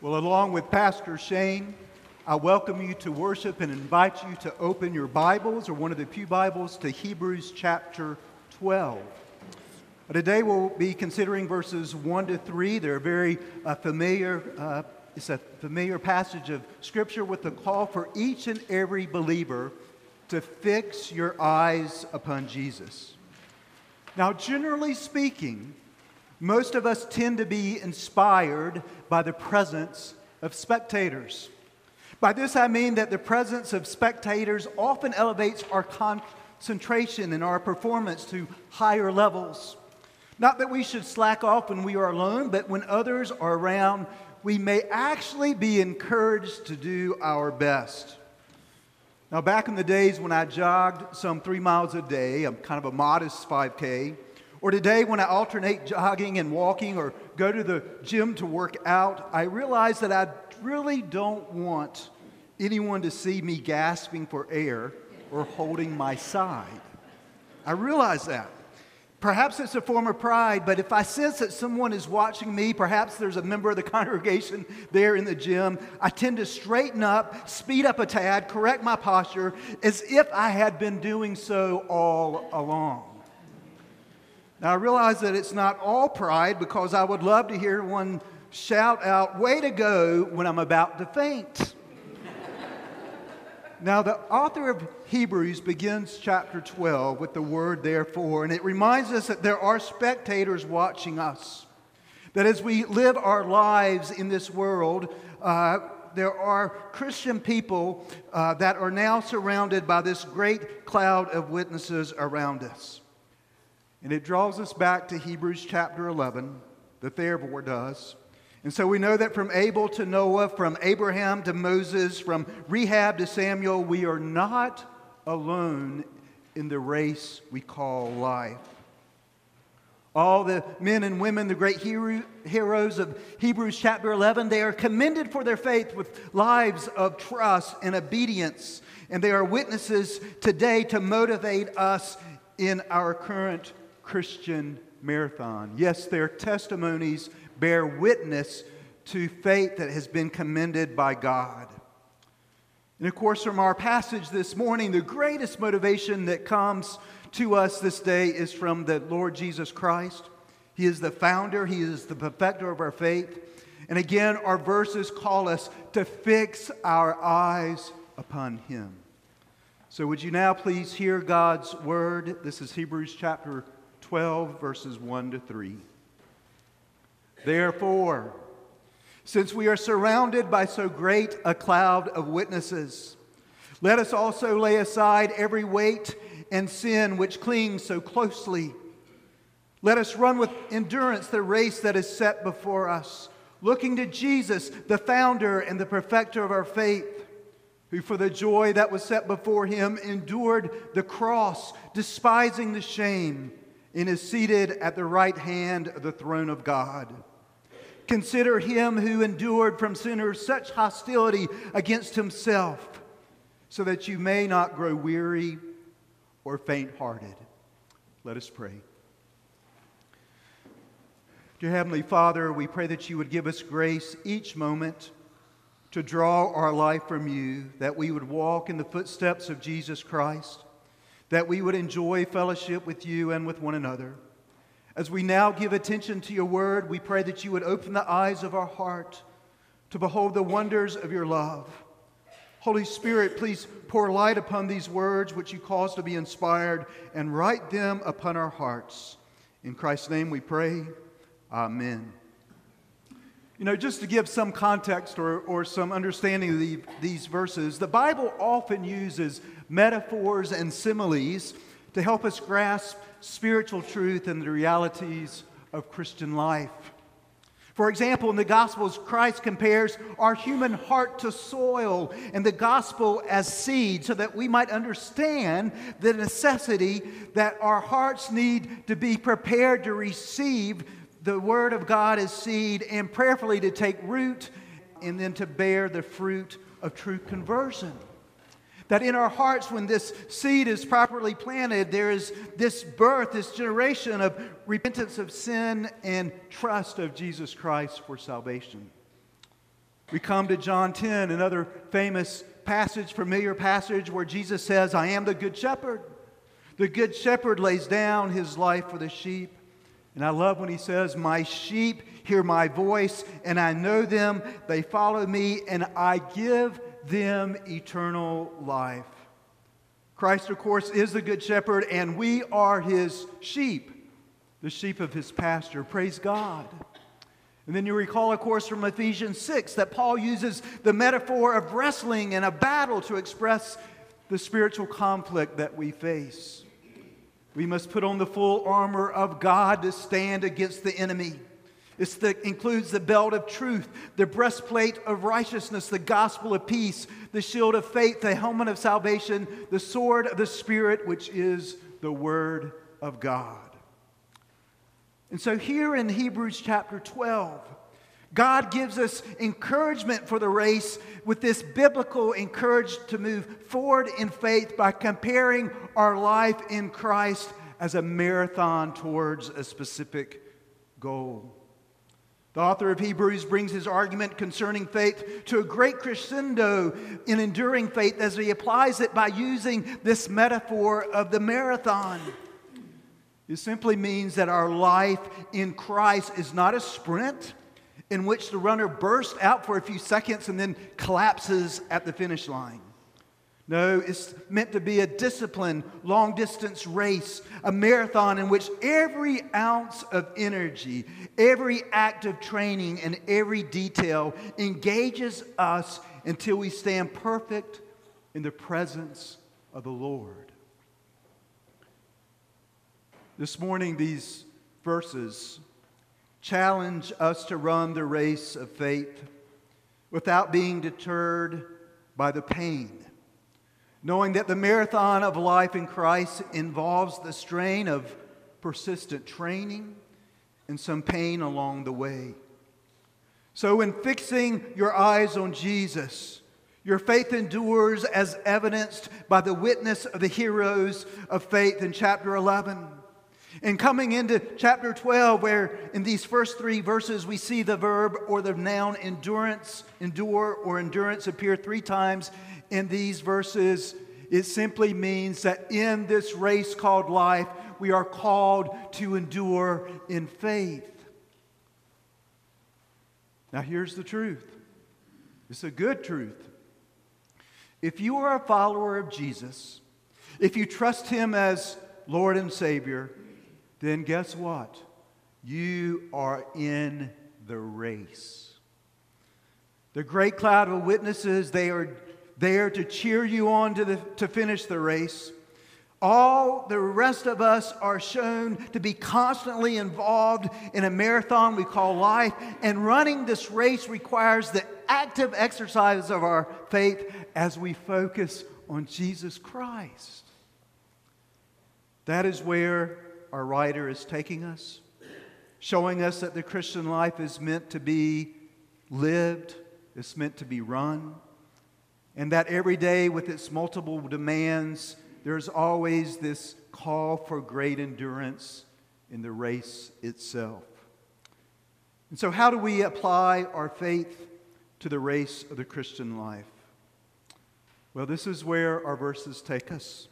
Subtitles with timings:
[0.00, 1.74] Well, along with Pastor Shane,
[2.24, 5.98] I welcome you to worship and invite you to open your Bibles or one of
[5.98, 8.16] the Pew Bibles to Hebrews chapter
[8.60, 9.00] 12.
[10.12, 12.78] Today we'll be considering verses 1 to 3.
[12.78, 14.44] They're very uh, familiar.
[14.56, 14.84] Uh,
[15.16, 19.72] it's a familiar passage of Scripture with the call for each and every believer
[20.28, 23.14] to fix your eyes upon Jesus.
[24.16, 25.74] Now, generally speaking,
[26.40, 31.48] most of us tend to be inspired by the presence of spectators.
[32.20, 37.60] By this I mean that the presence of spectators often elevates our concentration and our
[37.60, 39.76] performance to higher levels.
[40.38, 44.06] Not that we should slack off when we are alone, but when others are around,
[44.42, 48.16] we may actually be encouraged to do our best.
[49.30, 52.78] Now, back in the days when I jogged some three miles a day, I'm kind
[52.78, 54.16] of a modest 5K,
[54.60, 58.76] or today, when I alternate jogging and walking or go to the gym to work
[58.84, 60.28] out, I realize that I
[60.62, 62.10] really don't want
[62.58, 64.92] anyone to see me gasping for air
[65.30, 66.80] or holding my side.
[67.64, 68.50] I realize that.
[69.20, 72.72] Perhaps it's a form of pride, but if I sense that someone is watching me,
[72.72, 77.02] perhaps there's a member of the congregation there in the gym, I tend to straighten
[77.02, 81.84] up, speed up a tad, correct my posture as if I had been doing so
[81.88, 83.17] all along.
[84.60, 88.20] Now, I realize that it's not all pride because I would love to hear one
[88.50, 91.74] shout out, Way to go, when I'm about to faint.
[93.80, 99.12] now, the author of Hebrews begins chapter 12 with the word therefore, and it reminds
[99.12, 101.66] us that there are spectators watching us.
[102.32, 105.78] That as we live our lives in this world, uh,
[106.16, 112.12] there are Christian people uh, that are now surrounded by this great cloud of witnesses
[112.18, 113.02] around us.
[114.02, 116.60] And it draws us back to Hebrews chapter 11,
[117.00, 118.14] the therefore does.
[118.64, 123.18] And so we know that from Abel to Noah, from Abraham to Moses, from Rahab
[123.18, 124.84] to Samuel, we are not
[125.26, 126.04] alone
[126.54, 128.56] in the race we call life.
[130.14, 134.72] All the men and women, the great hero, heroes of Hebrews chapter 11, they are
[134.72, 138.82] commended for their faith with lives of trust and obedience.
[139.10, 142.16] And they are witnesses today to motivate us
[142.58, 143.72] in our current
[144.08, 145.72] Christian marathon.
[145.76, 147.28] Yes, their testimonies
[147.60, 148.64] bear witness
[149.04, 151.68] to faith that has been commended by God.
[152.98, 156.98] And of course, from our passage this morning, the greatest motivation that comes
[157.32, 160.24] to us this day is from the Lord Jesus Christ.
[160.74, 163.38] He is the founder, He is the perfecter of our faith.
[163.90, 168.94] And again, our verses call us to fix our eyes upon Him.
[169.90, 172.38] So, would you now please hear God's word?
[172.42, 173.64] This is Hebrews chapter
[174.08, 175.76] 12, verses 1 to 3.
[177.44, 178.32] Therefore,
[179.26, 183.18] since we are surrounded by so great a cloud of witnesses,
[183.82, 186.16] let us also lay aside every weight
[186.50, 188.72] and sin which clings so closely.
[189.82, 193.28] Let us run with endurance the race that is set before us,
[193.60, 197.26] looking to Jesus, the founder and the perfecter of our faith,
[197.90, 203.52] who for the joy that was set before him endured the cross, despising the shame
[203.94, 207.12] and is seated at the right hand of the throne of God.
[208.06, 213.02] Consider him who endured from sinners such hostility against himself,
[213.68, 215.58] so that you may not grow weary
[216.44, 217.34] or faint hearted.
[218.24, 218.80] Let us pray.
[221.60, 225.10] Dear Heavenly Father, we pray that you would give us grace each moment
[225.90, 230.02] to draw our life from you, that we would walk in the footsteps of Jesus
[230.02, 230.64] Christ
[231.30, 234.14] that we would enjoy fellowship with you and with one another.
[234.96, 238.10] As we now give attention to your word, we pray that you would open the
[238.10, 239.22] eyes of our heart
[239.90, 241.70] to behold the wonders of your love.
[242.60, 247.34] Holy Spirit, please pour light upon these words which you cause to be inspired and
[247.34, 249.16] write them upon our hearts.
[249.62, 250.84] In Christ's name we pray.
[251.52, 252.12] Amen.
[253.58, 257.78] You know, just to give some context or, or some understanding of the, these verses,
[257.78, 261.54] the Bible often uses metaphors and similes
[261.94, 266.70] to help us grasp spiritual truth and the realities of Christian life.
[267.78, 273.22] For example, in the Gospels, Christ compares our human heart to soil and the gospel
[273.28, 275.70] as seed so that we might understand
[276.00, 277.02] the necessity
[277.34, 280.82] that our hearts need to be prepared to receive
[281.22, 284.50] the Word of God as seed and prayerfully to take root
[285.00, 287.92] and then to bear the fruit of true conversion.
[288.88, 293.52] That in our hearts, when this seed is properly planted, there is this birth, this
[293.52, 298.90] generation of repentance of sin and trust of Jesus Christ for salvation.
[300.10, 305.26] We come to John 10, another famous passage, familiar passage, where Jesus says, I am
[305.26, 306.00] the good shepherd.
[306.78, 309.52] The good shepherd lays down his life for the sheep.
[310.14, 314.42] And I love when he says, My sheep hear my voice, and I know them.
[314.66, 319.04] They follow me, and I give them eternal life.
[320.16, 324.10] Christ, of course, is the good shepherd, and we are his sheep,
[324.62, 325.84] the sheep of his pasture.
[325.84, 326.66] Praise God.
[327.68, 331.74] And then you recall, of course, from Ephesians 6 that Paul uses the metaphor of
[331.74, 333.76] wrestling and a battle to express
[334.28, 336.64] the spiritual conflict that we face.
[337.54, 341.34] We must put on the full armor of God to stand against the enemy.
[341.98, 347.42] It includes the belt of truth, the breastplate of righteousness, the gospel of peace, the
[347.42, 352.12] shield of faith, the helmet of salvation, the sword of the Spirit, which is the
[352.12, 352.72] Word
[353.02, 353.58] of God.
[355.30, 357.60] And so, here in Hebrews chapter 12,
[358.32, 364.28] God gives us encouragement for the race with this biblical encouragement to move forward in
[364.28, 370.42] faith by comparing our life in Christ as a marathon towards a specific
[371.00, 371.57] goal.
[372.54, 376.96] The author of Hebrews brings his argument concerning faith to a great crescendo
[377.26, 382.20] in enduring faith as he applies it by using this metaphor of the marathon.
[383.48, 385.20] It simply means that our life
[385.52, 387.54] in Christ is not a sprint
[388.10, 392.12] in which the runner bursts out for a few seconds and then collapses at the
[392.12, 392.80] finish line.
[393.70, 399.42] No, it's meant to be a disciplined, long distance race, a marathon in which every
[399.54, 401.04] ounce of energy,
[401.36, 407.82] every act of training, and every detail engages us until we stand perfect
[408.32, 409.36] in the presence
[409.74, 410.50] of the Lord.
[413.36, 414.44] This morning, these
[414.82, 415.60] verses
[416.40, 419.22] challenge us to run the race of faith
[420.10, 421.66] without being deterred
[422.16, 423.04] by the pain,
[424.02, 428.14] knowing that the marathon of life in Christ involves the strain of
[428.60, 429.96] persistent training
[430.68, 432.34] and some pain along the way.
[433.54, 436.40] So, in fixing your eyes on Jesus,
[436.84, 442.36] your faith endures as evidenced by the witness of the heroes of faith in chapter
[442.36, 442.86] 11.
[443.62, 448.14] And coming into chapter 12, where in these first three verses we see the verb
[448.28, 452.30] or the noun endurance, endure, or endurance appear three times
[452.70, 453.94] in these verses,
[454.30, 457.48] it simply means that in this race called life,
[457.78, 460.84] we are called to endure in faith.
[463.52, 464.44] Now, here's the truth
[465.48, 466.48] it's a good truth.
[467.80, 469.80] If you are a follower of Jesus,
[470.40, 471.76] if you trust Him as
[472.06, 473.12] Lord and Savior,
[473.80, 474.76] then guess what?
[475.44, 477.10] You are in
[477.46, 478.52] the race.
[479.94, 481.96] The great cloud of witnesses, they are
[482.38, 485.32] there to cheer you on to, the, to finish the race.
[486.00, 491.64] All the rest of us are shown to be constantly involved in a marathon we
[491.64, 492.32] call life,
[492.62, 498.86] and running this race requires the active exercise of our faith as we focus on
[498.86, 500.24] Jesus Christ.
[502.04, 502.98] That is where
[503.32, 504.80] our writer is taking us,
[505.58, 508.34] showing us that the Christian life is meant to be
[508.88, 509.56] lived,
[509.96, 511.16] it's meant to be run,
[512.18, 518.64] and that every day with its multiple demands, there's always this call for great endurance
[519.08, 520.64] in the race itself.
[522.10, 524.26] And so, how do we apply our faith
[524.80, 526.44] to the race of the Christian life?
[527.94, 530.08] Well, this is where our verses take us.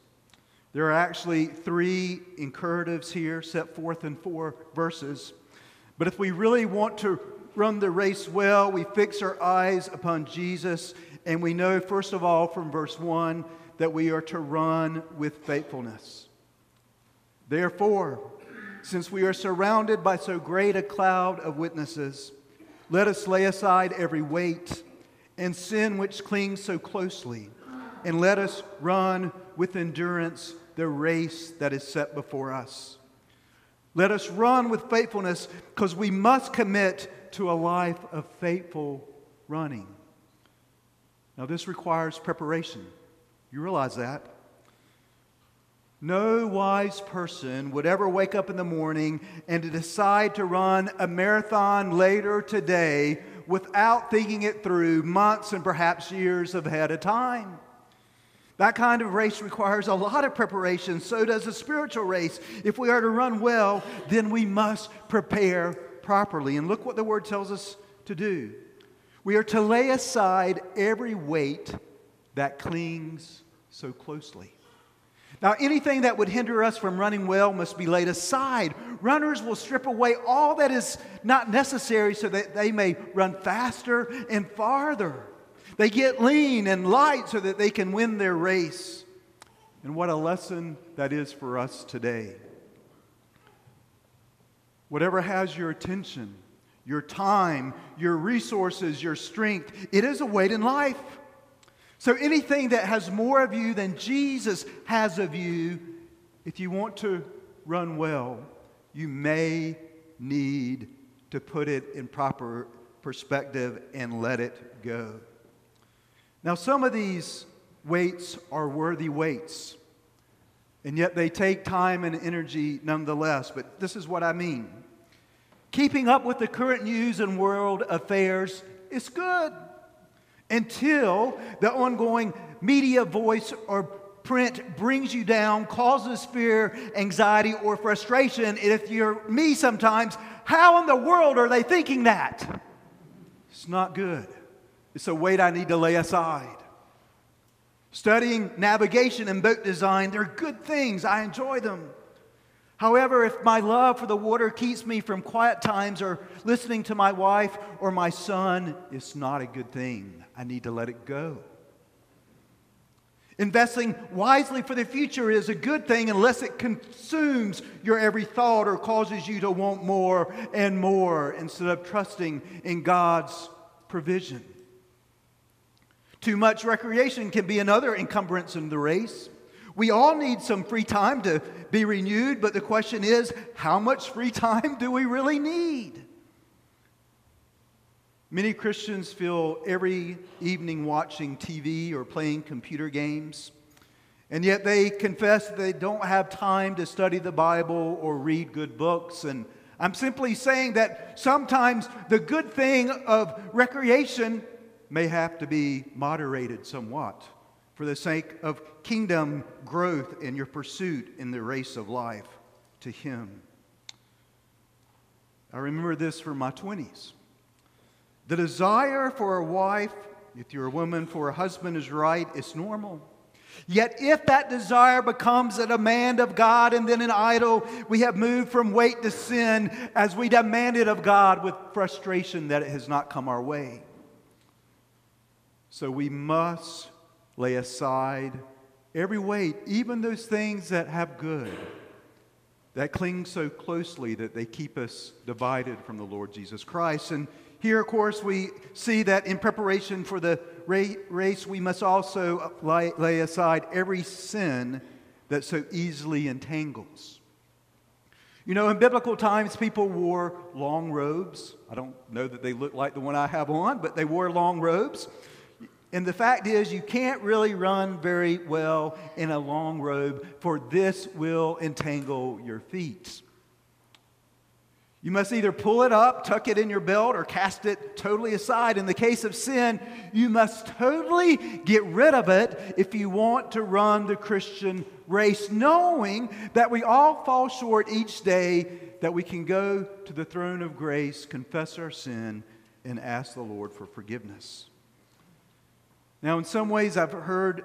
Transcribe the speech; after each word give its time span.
There 0.74 0.86
are 0.86 0.92
actually 0.92 1.46
three 1.46 2.20
imperatives 2.38 3.10
here 3.10 3.42
set 3.42 3.74
forth 3.74 4.04
in 4.04 4.14
four 4.14 4.54
verses. 4.76 5.32
But 5.98 6.06
if 6.06 6.20
we 6.20 6.30
really 6.30 6.66
want 6.66 6.98
to 6.98 7.18
run 7.56 7.80
the 7.80 7.90
race 7.90 8.28
well, 8.28 8.70
we 8.70 8.84
fix 8.94 9.22
our 9.22 9.42
eyes 9.42 9.88
upon 9.88 10.26
Jesus, 10.26 10.94
and 11.26 11.42
we 11.42 11.52
know, 11.52 11.80
first 11.80 12.12
of 12.12 12.22
all, 12.22 12.46
from 12.46 12.70
verse 12.70 12.98
1, 12.98 13.44
that 13.78 13.92
we 13.92 14.10
are 14.10 14.22
to 14.22 14.38
run 14.38 15.02
with 15.18 15.44
faithfulness. 15.44 16.28
Therefore, 17.48 18.20
since 18.82 19.10
we 19.10 19.24
are 19.24 19.32
surrounded 19.32 20.04
by 20.04 20.16
so 20.16 20.38
great 20.38 20.76
a 20.76 20.82
cloud 20.82 21.40
of 21.40 21.58
witnesses, 21.58 22.30
let 22.88 23.08
us 23.08 23.26
lay 23.26 23.44
aside 23.44 23.92
every 23.94 24.22
weight 24.22 24.84
and 25.36 25.54
sin 25.54 25.98
which 25.98 26.24
clings 26.24 26.62
so 26.62 26.78
closely, 26.78 27.50
and 28.04 28.20
let 28.20 28.38
us 28.38 28.62
run 28.80 29.32
with 29.56 29.74
endurance 29.74 30.54
the 30.76 30.86
race 30.86 31.50
that 31.58 31.72
is 31.72 31.86
set 31.86 32.14
before 32.14 32.52
us. 32.52 32.98
Let 33.94 34.12
us 34.12 34.30
run 34.30 34.68
with 34.68 34.88
faithfulness 34.88 35.48
because 35.74 35.96
we 35.96 36.10
must 36.10 36.52
commit 36.52 37.32
to 37.32 37.50
a 37.50 37.54
life 37.54 37.98
of 38.12 38.24
faithful 38.40 39.08
running. 39.48 39.95
Now, 41.36 41.46
this 41.46 41.68
requires 41.68 42.18
preparation. 42.18 42.86
You 43.52 43.60
realize 43.60 43.96
that? 43.96 44.26
No 46.00 46.46
wise 46.46 47.00
person 47.00 47.70
would 47.72 47.86
ever 47.86 48.08
wake 48.08 48.34
up 48.34 48.50
in 48.50 48.56
the 48.56 48.64
morning 48.64 49.20
and 49.48 49.62
to 49.62 49.70
decide 49.70 50.34
to 50.34 50.44
run 50.44 50.90
a 50.98 51.06
marathon 51.06 51.92
later 51.92 52.42
today 52.42 53.22
without 53.46 54.10
thinking 54.10 54.42
it 54.42 54.62
through 54.62 55.02
months 55.02 55.52
and 55.52 55.64
perhaps 55.64 56.10
years 56.10 56.54
ahead 56.54 56.90
of 56.90 57.00
time. 57.00 57.58
That 58.58 58.74
kind 58.74 59.02
of 59.02 59.12
race 59.12 59.42
requires 59.42 59.88
a 59.88 59.94
lot 59.94 60.24
of 60.24 60.34
preparation. 60.34 61.00
So 61.00 61.24
does 61.24 61.46
a 61.46 61.52
spiritual 61.52 62.04
race. 62.04 62.40
If 62.64 62.78
we 62.78 62.90
are 62.90 63.00
to 63.00 63.10
run 63.10 63.40
well, 63.40 63.82
then 64.08 64.30
we 64.30 64.44
must 64.44 64.90
prepare 65.08 65.74
properly. 66.02 66.56
And 66.56 66.68
look 66.68 66.86
what 66.86 66.96
the 66.96 67.04
word 67.04 67.24
tells 67.24 67.50
us 67.50 67.76
to 68.06 68.14
do. 68.14 68.54
We 69.26 69.34
are 69.34 69.42
to 69.42 69.60
lay 69.60 69.90
aside 69.90 70.60
every 70.76 71.16
weight 71.16 71.74
that 72.36 72.60
clings 72.60 73.42
so 73.70 73.90
closely. 73.90 74.54
Now, 75.42 75.56
anything 75.58 76.02
that 76.02 76.16
would 76.16 76.28
hinder 76.28 76.62
us 76.62 76.78
from 76.78 76.96
running 76.96 77.26
well 77.26 77.52
must 77.52 77.76
be 77.76 77.86
laid 77.86 78.06
aside. 78.06 78.72
Runners 79.00 79.42
will 79.42 79.56
strip 79.56 79.86
away 79.86 80.14
all 80.24 80.54
that 80.54 80.70
is 80.70 80.96
not 81.24 81.50
necessary 81.50 82.14
so 82.14 82.28
that 82.28 82.54
they 82.54 82.70
may 82.70 82.94
run 83.14 83.34
faster 83.34 84.04
and 84.30 84.48
farther. 84.52 85.26
They 85.76 85.90
get 85.90 86.22
lean 86.22 86.68
and 86.68 86.88
light 86.88 87.28
so 87.28 87.40
that 87.40 87.58
they 87.58 87.70
can 87.70 87.90
win 87.90 88.18
their 88.18 88.36
race. 88.36 89.04
And 89.82 89.96
what 89.96 90.08
a 90.08 90.14
lesson 90.14 90.76
that 90.94 91.12
is 91.12 91.32
for 91.32 91.58
us 91.58 91.82
today. 91.82 92.36
Whatever 94.88 95.20
has 95.20 95.58
your 95.58 95.70
attention, 95.70 96.32
your 96.86 97.02
time, 97.02 97.74
your 97.98 98.16
resources, 98.16 99.02
your 99.02 99.16
strength, 99.16 99.88
it 99.92 100.04
is 100.04 100.20
a 100.20 100.26
weight 100.26 100.52
in 100.52 100.62
life. 100.62 101.00
So 101.98 102.14
anything 102.14 102.68
that 102.70 102.84
has 102.84 103.10
more 103.10 103.42
of 103.42 103.52
you 103.52 103.74
than 103.74 103.98
Jesus 103.98 104.64
has 104.84 105.18
of 105.18 105.34
you, 105.34 105.80
if 106.44 106.60
you 106.60 106.70
want 106.70 106.96
to 106.98 107.24
run 107.64 107.96
well, 107.96 108.38
you 108.92 109.08
may 109.08 109.76
need 110.20 110.88
to 111.30 111.40
put 111.40 111.68
it 111.68 111.84
in 111.94 112.06
proper 112.06 112.68
perspective 113.02 113.82
and 113.92 114.22
let 114.22 114.38
it 114.38 114.82
go. 114.82 115.18
Now, 116.44 116.54
some 116.54 116.84
of 116.84 116.92
these 116.92 117.46
weights 117.84 118.38
are 118.52 118.68
worthy 118.68 119.08
weights, 119.08 119.76
and 120.84 120.96
yet 120.96 121.16
they 121.16 121.28
take 121.28 121.64
time 121.64 122.04
and 122.04 122.14
energy 122.22 122.78
nonetheless. 122.84 123.50
But 123.50 123.80
this 123.80 123.96
is 123.96 124.06
what 124.06 124.22
I 124.22 124.32
mean 124.32 124.75
keeping 125.70 126.08
up 126.08 126.24
with 126.24 126.38
the 126.38 126.46
current 126.46 126.84
news 126.84 127.20
and 127.20 127.38
world 127.38 127.82
affairs 127.88 128.62
is 128.90 129.08
good 129.08 129.52
until 130.50 131.38
the 131.60 131.72
ongoing 131.72 132.32
media 132.60 133.04
voice 133.04 133.52
or 133.66 133.84
print 134.26 134.76
brings 134.76 135.14
you 135.14 135.24
down, 135.24 135.66
causes 135.66 136.24
fear, 136.26 136.76
anxiety, 136.96 137.54
or 137.54 137.76
frustration. 137.76 138.58
If 138.58 138.90
you're 138.90 139.22
me 139.28 139.54
sometimes, 139.54 140.18
how 140.44 140.80
in 140.80 140.86
the 140.86 140.96
world 140.96 141.38
are 141.38 141.48
they 141.48 141.62
thinking 141.62 142.04
that? 142.04 142.62
It's 143.50 143.68
not 143.68 143.94
good. 143.94 144.26
It's 144.94 145.08
a 145.08 145.14
weight 145.14 145.40
I 145.40 145.50
need 145.50 145.68
to 145.68 145.76
lay 145.76 145.94
aside. 145.94 146.56
Studying 147.92 148.50
navigation 148.58 149.28
and 149.28 149.42
boat 149.42 149.64
design, 149.64 150.10
they're 150.10 150.24
good 150.24 150.62
things. 150.64 151.04
I 151.04 151.22
enjoy 151.22 151.60
them. 151.60 151.90
However, 152.76 153.24
if 153.24 153.42
my 153.42 153.60
love 153.60 153.98
for 153.98 154.06
the 154.06 154.16
water 154.16 154.50
keeps 154.50 154.84
me 154.84 155.00
from 155.00 155.22
quiet 155.22 155.62
times 155.62 156.02
or 156.02 156.20
listening 156.44 156.82
to 156.84 156.94
my 156.94 157.12
wife 157.12 157.56
or 157.80 157.90
my 157.90 158.10
son, 158.10 158.76
it's 158.92 159.16
not 159.16 159.40
a 159.40 159.46
good 159.46 159.72
thing. 159.72 160.24
I 160.36 160.44
need 160.44 160.64
to 160.64 160.70
let 160.70 160.90
it 160.90 161.06
go. 161.06 161.38
Investing 163.38 163.94
wisely 164.12 164.62
for 164.62 164.74
the 164.74 164.84
future 164.84 165.30
is 165.30 165.48
a 165.48 165.54
good 165.54 165.86
thing 165.86 166.08
unless 166.08 166.42
it 166.42 166.58
consumes 166.58 167.60
your 167.82 167.98
every 167.98 168.24
thought 168.24 168.66
or 168.66 168.78
causes 168.78 169.28
you 169.28 169.40
to 169.40 169.50
want 169.50 169.84
more 169.84 170.34
and 170.54 170.78
more 170.78 171.32
instead 171.32 171.68
of 171.68 171.86
trusting 171.86 172.40
in 172.64 172.82
God's 172.82 173.50
provision. 173.88 174.42
Too 176.22 176.36
much 176.36 176.64
recreation 176.64 177.30
can 177.30 177.46
be 177.46 177.58
another 177.58 177.94
encumbrance 177.94 178.56
in 178.56 178.70
the 178.70 178.78
race. 178.78 179.28
We 179.76 179.90
all 179.90 180.16
need 180.16 180.40
some 180.40 180.64
free 180.64 180.84
time 180.84 181.20
to 181.22 181.40
be 181.70 181.84
renewed, 181.84 182.40
but 182.40 182.54
the 182.54 182.62
question 182.62 183.04
is 183.04 183.32
how 183.54 183.78
much 183.78 184.08
free 184.08 184.30
time 184.30 184.76
do 184.78 184.90
we 184.90 185.04
really 185.04 185.38
need? 185.38 186.02
Many 188.30 188.54
Christians 188.54 189.12
feel 189.12 189.58
every 189.66 190.16
evening 190.40 190.86
watching 190.86 191.36
TV 191.36 191.92
or 191.92 192.06
playing 192.06 192.44
computer 192.44 192.88
games, 192.88 193.52
and 194.30 194.46
yet 194.46 194.64
they 194.64 194.88
confess 194.88 195.48
they 195.50 195.74
don't 195.74 196.04
have 196.04 196.30
time 196.30 196.74
to 196.76 196.86
study 196.86 197.18
the 197.18 197.30
Bible 197.30 197.98
or 198.00 198.16
read 198.16 198.52
good 198.52 198.78
books. 198.78 199.24
And 199.24 199.44
I'm 199.78 199.92
simply 199.92 200.34
saying 200.34 200.72
that 200.72 201.20
sometimes 201.20 201.86
the 202.08 202.18
good 202.18 202.50
thing 202.50 202.88
of 203.06 203.38
recreation 203.52 204.42
may 204.88 205.06
have 205.06 205.36
to 205.38 205.46
be 205.46 205.84
moderated 205.94 206.66
somewhat 206.66 207.22
for 207.76 207.84
the 207.84 207.94
sake 207.94 208.34
of 208.42 208.60
kingdom 208.82 209.44
growth 209.64 210.22
and 210.22 210.36
your 210.36 210.46
pursuit 210.46 211.14
in 211.18 211.30
the 211.30 211.40
race 211.40 211.76
of 211.76 211.88
life 211.88 212.26
to 212.80 212.90
Him. 212.90 213.42
I 215.52 215.58
remember 215.58 215.94
this 215.94 216.18
from 216.18 216.38
my 216.38 216.50
20s. 216.50 217.12
The 218.28 218.36
desire 218.36 219.10
for 219.10 219.36
a 219.36 219.44
wife, 219.44 219.92
if 220.36 220.52
you're 220.52 220.66
a 220.66 220.70
woman, 220.70 221.06
for 221.06 221.28
a 221.28 221.32
husband 221.32 221.76
is 221.76 221.90
right, 221.90 222.26
it's 222.34 222.54
normal. 222.54 223.00
Yet, 223.66 223.96
if 224.00 224.26
that 224.26 224.50
desire 224.50 225.02
becomes 225.02 225.58
a 225.58 225.66
demand 225.66 226.18
of 226.20 226.34
God 226.34 226.74
and 226.74 226.88
then 226.88 227.00
an 227.00 227.10
idol, 227.10 227.66
we 227.88 228.00
have 228.00 228.16
moved 228.16 228.50
from 228.50 228.72
weight 228.72 229.02
to 229.02 229.10
sin 229.10 229.70
as 229.94 230.16
we 230.16 230.28
demand 230.28 230.76
it 230.76 230.88
of 230.88 231.02
God 231.02 231.44
with 231.44 231.54
frustration 231.72 232.48
that 232.48 232.62
it 232.62 232.68
has 232.68 232.88
not 232.88 233.10
come 233.10 233.28
our 233.28 233.42
way. 233.42 233.82
So, 235.70 235.90
we 235.90 236.08
must 236.08 236.88
lay 237.36 237.56
aside 237.56 238.32
every 238.94 239.18
weight, 239.18 239.56
even 239.66 240.00
those 240.00 240.26
things 240.26 240.70
that 240.70 240.88
have 240.88 241.18
good, 241.18 241.54
that 242.74 242.92
cling 242.92 243.24
so 243.24 243.48
closely 243.48 244.14
that 244.14 244.34
they 244.34 244.46
keep 244.46 244.78
us 244.78 245.12
divided 245.26 245.78
from 245.82 245.98
the 245.98 246.04
Lord 246.04 246.32
Jesus 246.32 246.64
Christ. 246.64 247.10
And 247.10 247.28
here, 247.60 247.80
of 247.80 247.86
course, 247.86 248.22
we 248.22 248.50
see 248.74 249.02
that 249.04 249.26
in 249.26 249.38
preparation 249.38 250.04
for 250.04 250.20
the 250.20 250.40
race, 250.66 251.46
we 251.46 251.60
must 251.60 251.82
also 251.82 252.52
lay, 252.62 253.20
aside 253.20 253.64
every 253.72 254.02
sin 254.02 254.80
that 255.28 255.44
so 255.44 255.64
easily 255.72 256.28
entangles. 256.28 257.20
You 258.44 258.54
know, 258.54 258.68
in 258.68 258.78
biblical 258.78 259.16
times, 259.16 259.56
people 259.56 259.88
wore 259.88 260.36
long 260.54 260.92
robes. 260.92 261.54
I 261.68 261.74
don't 261.74 261.94
know 262.12 262.28
that 262.28 262.42
they 262.42 262.52
looked 262.52 262.76
like 262.76 262.94
the 262.94 263.00
one 263.00 263.16
I 263.16 263.26
have 263.26 263.50
on, 263.50 263.78
but 263.78 263.96
they 263.96 264.04
wore 264.04 264.30
long 264.30 264.60
robes. 264.60 265.08
And 265.92 266.04
the 266.04 266.12
fact 266.12 266.46
is, 266.46 266.72
you 266.72 266.82
can't 266.82 267.22
really 267.22 267.54
run 267.54 268.00
very 268.00 268.38
well 268.38 268.98
in 269.16 269.30
a 269.30 269.38
long 269.38 269.80
robe, 269.80 270.26
for 270.40 270.58
this 270.58 271.06
will 271.14 271.58
entangle 271.60 272.40
your 272.44 272.60
feet. 272.60 273.22
You 275.02 275.12
must 275.12 275.32
either 275.32 275.52
pull 275.52 275.84
it 275.84 275.92
up, 275.92 276.24
tuck 276.24 276.48
it 276.48 276.58
in 276.58 276.68
your 276.68 276.80
belt, 276.80 277.14
or 277.14 277.24
cast 277.24 277.64
it 277.64 277.96
totally 277.96 278.34
aside. 278.34 278.76
In 278.76 278.86
the 278.86 278.94
case 278.94 279.22
of 279.22 279.36
sin, 279.36 279.78
you 280.12 280.28
must 280.28 280.66
totally 280.66 281.36
get 281.36 281.84
rid 281.84 282.12
of 282.12 282.28
it 282.28 282.74
if 282.76 282.92
you 282.92 283.08
want 283.08 283.52
to 283.52 283.62
run 283.62 284.06
the 284.06 284.16
Christian 284.16 284.84
race, 285.06 285.48
knowing 285.48 286.28
that 286.54 286.72
we 286.72 286.82
all 286.82 287.22
fall 287.22 287.48
short 287.48 287.88
each 287.88 288.22
day, 288.22 288.66
that 289.00 289.14
we 289.14 289.22
can 289.22 289.44
go 289.44 289.84
to 289.84 290.12
the 290.12 290.24
throne 290.24 290.60
of 290.60 290.76
grace, 290.76 291.24
confess 291.24 291.78
our 291.78 291.92
sin, 291.92 292.42
and 292.84 292.98
ask 292.98 293.34
the 293.34 293.42
Lord 293.42 293.72
for 293.72 293.86
forgiveness. 293.86 294.66
Now, 296.22 296.38
in 296.38 296.44
some 296.44 296.68
ways, 296.68 296.96
I've 296.96 297.12
heard 297.12 297.64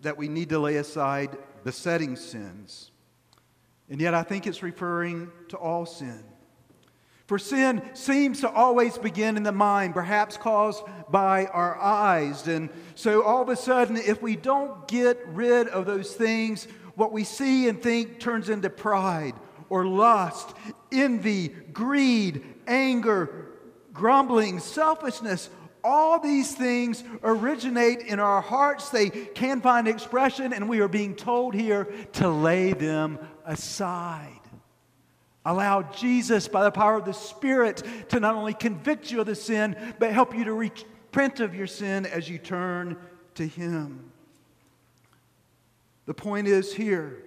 that 0.00 0.16
we 0.16 0.28
need 0.28 0.48
to 0.50 0.58
lay 0.58 0.76
aside 0.76 1.36
besetting 1.64 2.16
sins. 2.16 2.90
And 3.88 4.00
yet, 4.00 4.14
I 4.14 4.22
think 4.22 4.46
it's 4.46 4.62
referring 4.62 5.30
to 5.48 5.56
all 5.56 5.86
sin. 5.86 6.24
For 7.26 7.38
sin 7.38 7.82
seems 7.94 8.40
to 8.40 8.50
always 8.50 8.98
begin 8.98 9.36
in 9.36 9.42
the 9.42 9.52
mind, 9.52 9.94
perhaps 9.94 10.36
caused 10.36 10.82
by 11.10 11.46
our 11.46 11.78
eyes. 11.78 12.46
And 12.48 12.68
so, 12.94 13.22
all 13.22 13.42
of 13.42 13.48
a 13.48 13.56
sudden, 13.56 13.96
if 13.96 14.20
we 14.20 14.36
don't 14.36 14.86
get 14.88 15.20
rid 15.28 15.68
of 15.68 15.86
those 15.86 16.14
things, 16.14 16.66
what 16.94 17.12
we 17.12 17.24
see 17.24 17.68
and 17.68 17.80
think 17.80 18.20
turns 18.20 18.48
into 18.48 18.68
pride 18.70 19.34
or 19.70 19.86
lust, 19.86 20.54
envy, 20.90 21.48
greed, 21.48 22.44
anger, 22.66 23.48
grumbling, 23.92 24.58
selfishness, 24.58 25.48
all 25.84 26.20
these 26.20 26.54
things 26.54 27.02
originate 27.22 28.00
in 28.00 28.20
our 28.20 28.40
hearts. 28.40 28.90
They 28.90 29.10
can 29.10 29.60
find 29.60 29.88
expression, 29.88 30.52
and 30.52 30.68
we 30.68 30.80
are 30.80 30.88
being 30.88 31.14
told 31.14 31.54
here 31.54 31.92
to 32.14 32.28
lay 32.28 32.72
them 32.72 33.18
aside. 33.44 34.38
Allow 35.44 35.82
Jesus, 35.82 36.46
by 36.46 36.62
the 36.64 36.70
power 36.70 36.96
of 36.96 37.04
the 37.04 37.12
Spirit, 37.12 37.82
to 38.10 38.20
not 38.20 38.36
only 38.36 38.54
convict 38.54 39.10
you 39.10 39.20
of 39.20 39.26
the 39.26 39.34
sin, 39.34 39.76
but 39.98 40.12
help 40.12 40.36
you 40.36 40.44
to 40.44 40.52
repent 40.52 41.40
of 41.40 41.54
your 41.54 41.66
sin 41.66 42.06
as 42.06 42.28
you 42.28 42.38
turn 42.38 42.96
to 43.34 43.46
Him. 43.46 44.12
The 46.06 46.14
point 46.14 46.46
is 46.46 46.74
here 46.74 47.24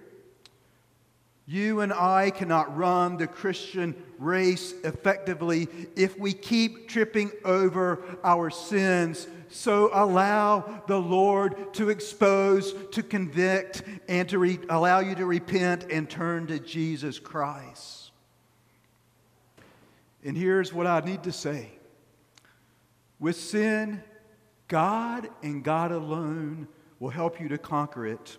you 1.46 1.80
and 1.80 1.92
I 1.92 2.30
cannot 2.30 2.76
run 2.76 3.16
the 3.16 3.28
Christian 3.28 3.94
race 4.18 4.74
effectively 4.82 5.68
if 5.94 6.18
we 6.18 6.32
keep 6.32 6.88
tripping 6.88 7.30
over 7.44 8.02
our 8.24 8.50
sins. 8.50 9.28
So 9.48 9.90
allow 9.92 10.82
the 10.88 11.00
Lord 11.00 11.72
to 11.74 11.88
expose, 11.88 12.74
to 12.90 13.02
convict, 13.02 13.84
and 14.08 14.28
to 14.28 14.40
re- 14.40 14.58
allow 14.68 14.98
you 14.98 15.14
to 15.14 15.24
repent 15.24 15.86
and 15.90 16.10
turn 16.10 16.48
to 16.48 16.58
Jesus 16.58 17.20
Christ. 17.20 18.10
And 20.24 20.36
here's 20.36 20.72
what 20.72 20.88
I 20.88 20.98
need 21.00 21.22
to 21.22 21.32
say 21.32 21.70
With 23.20 23.36
sin, 23.36 24.02
God 24.66 25.28
and 25.44 25.62
God 25.62 25.92
alone 25.92 26.66
will 26.98 27.10
help 27.10 27.40
you 27.40 27.46
to 27.50 27.58
conquer 27.58 28.04
it 28.04 28.36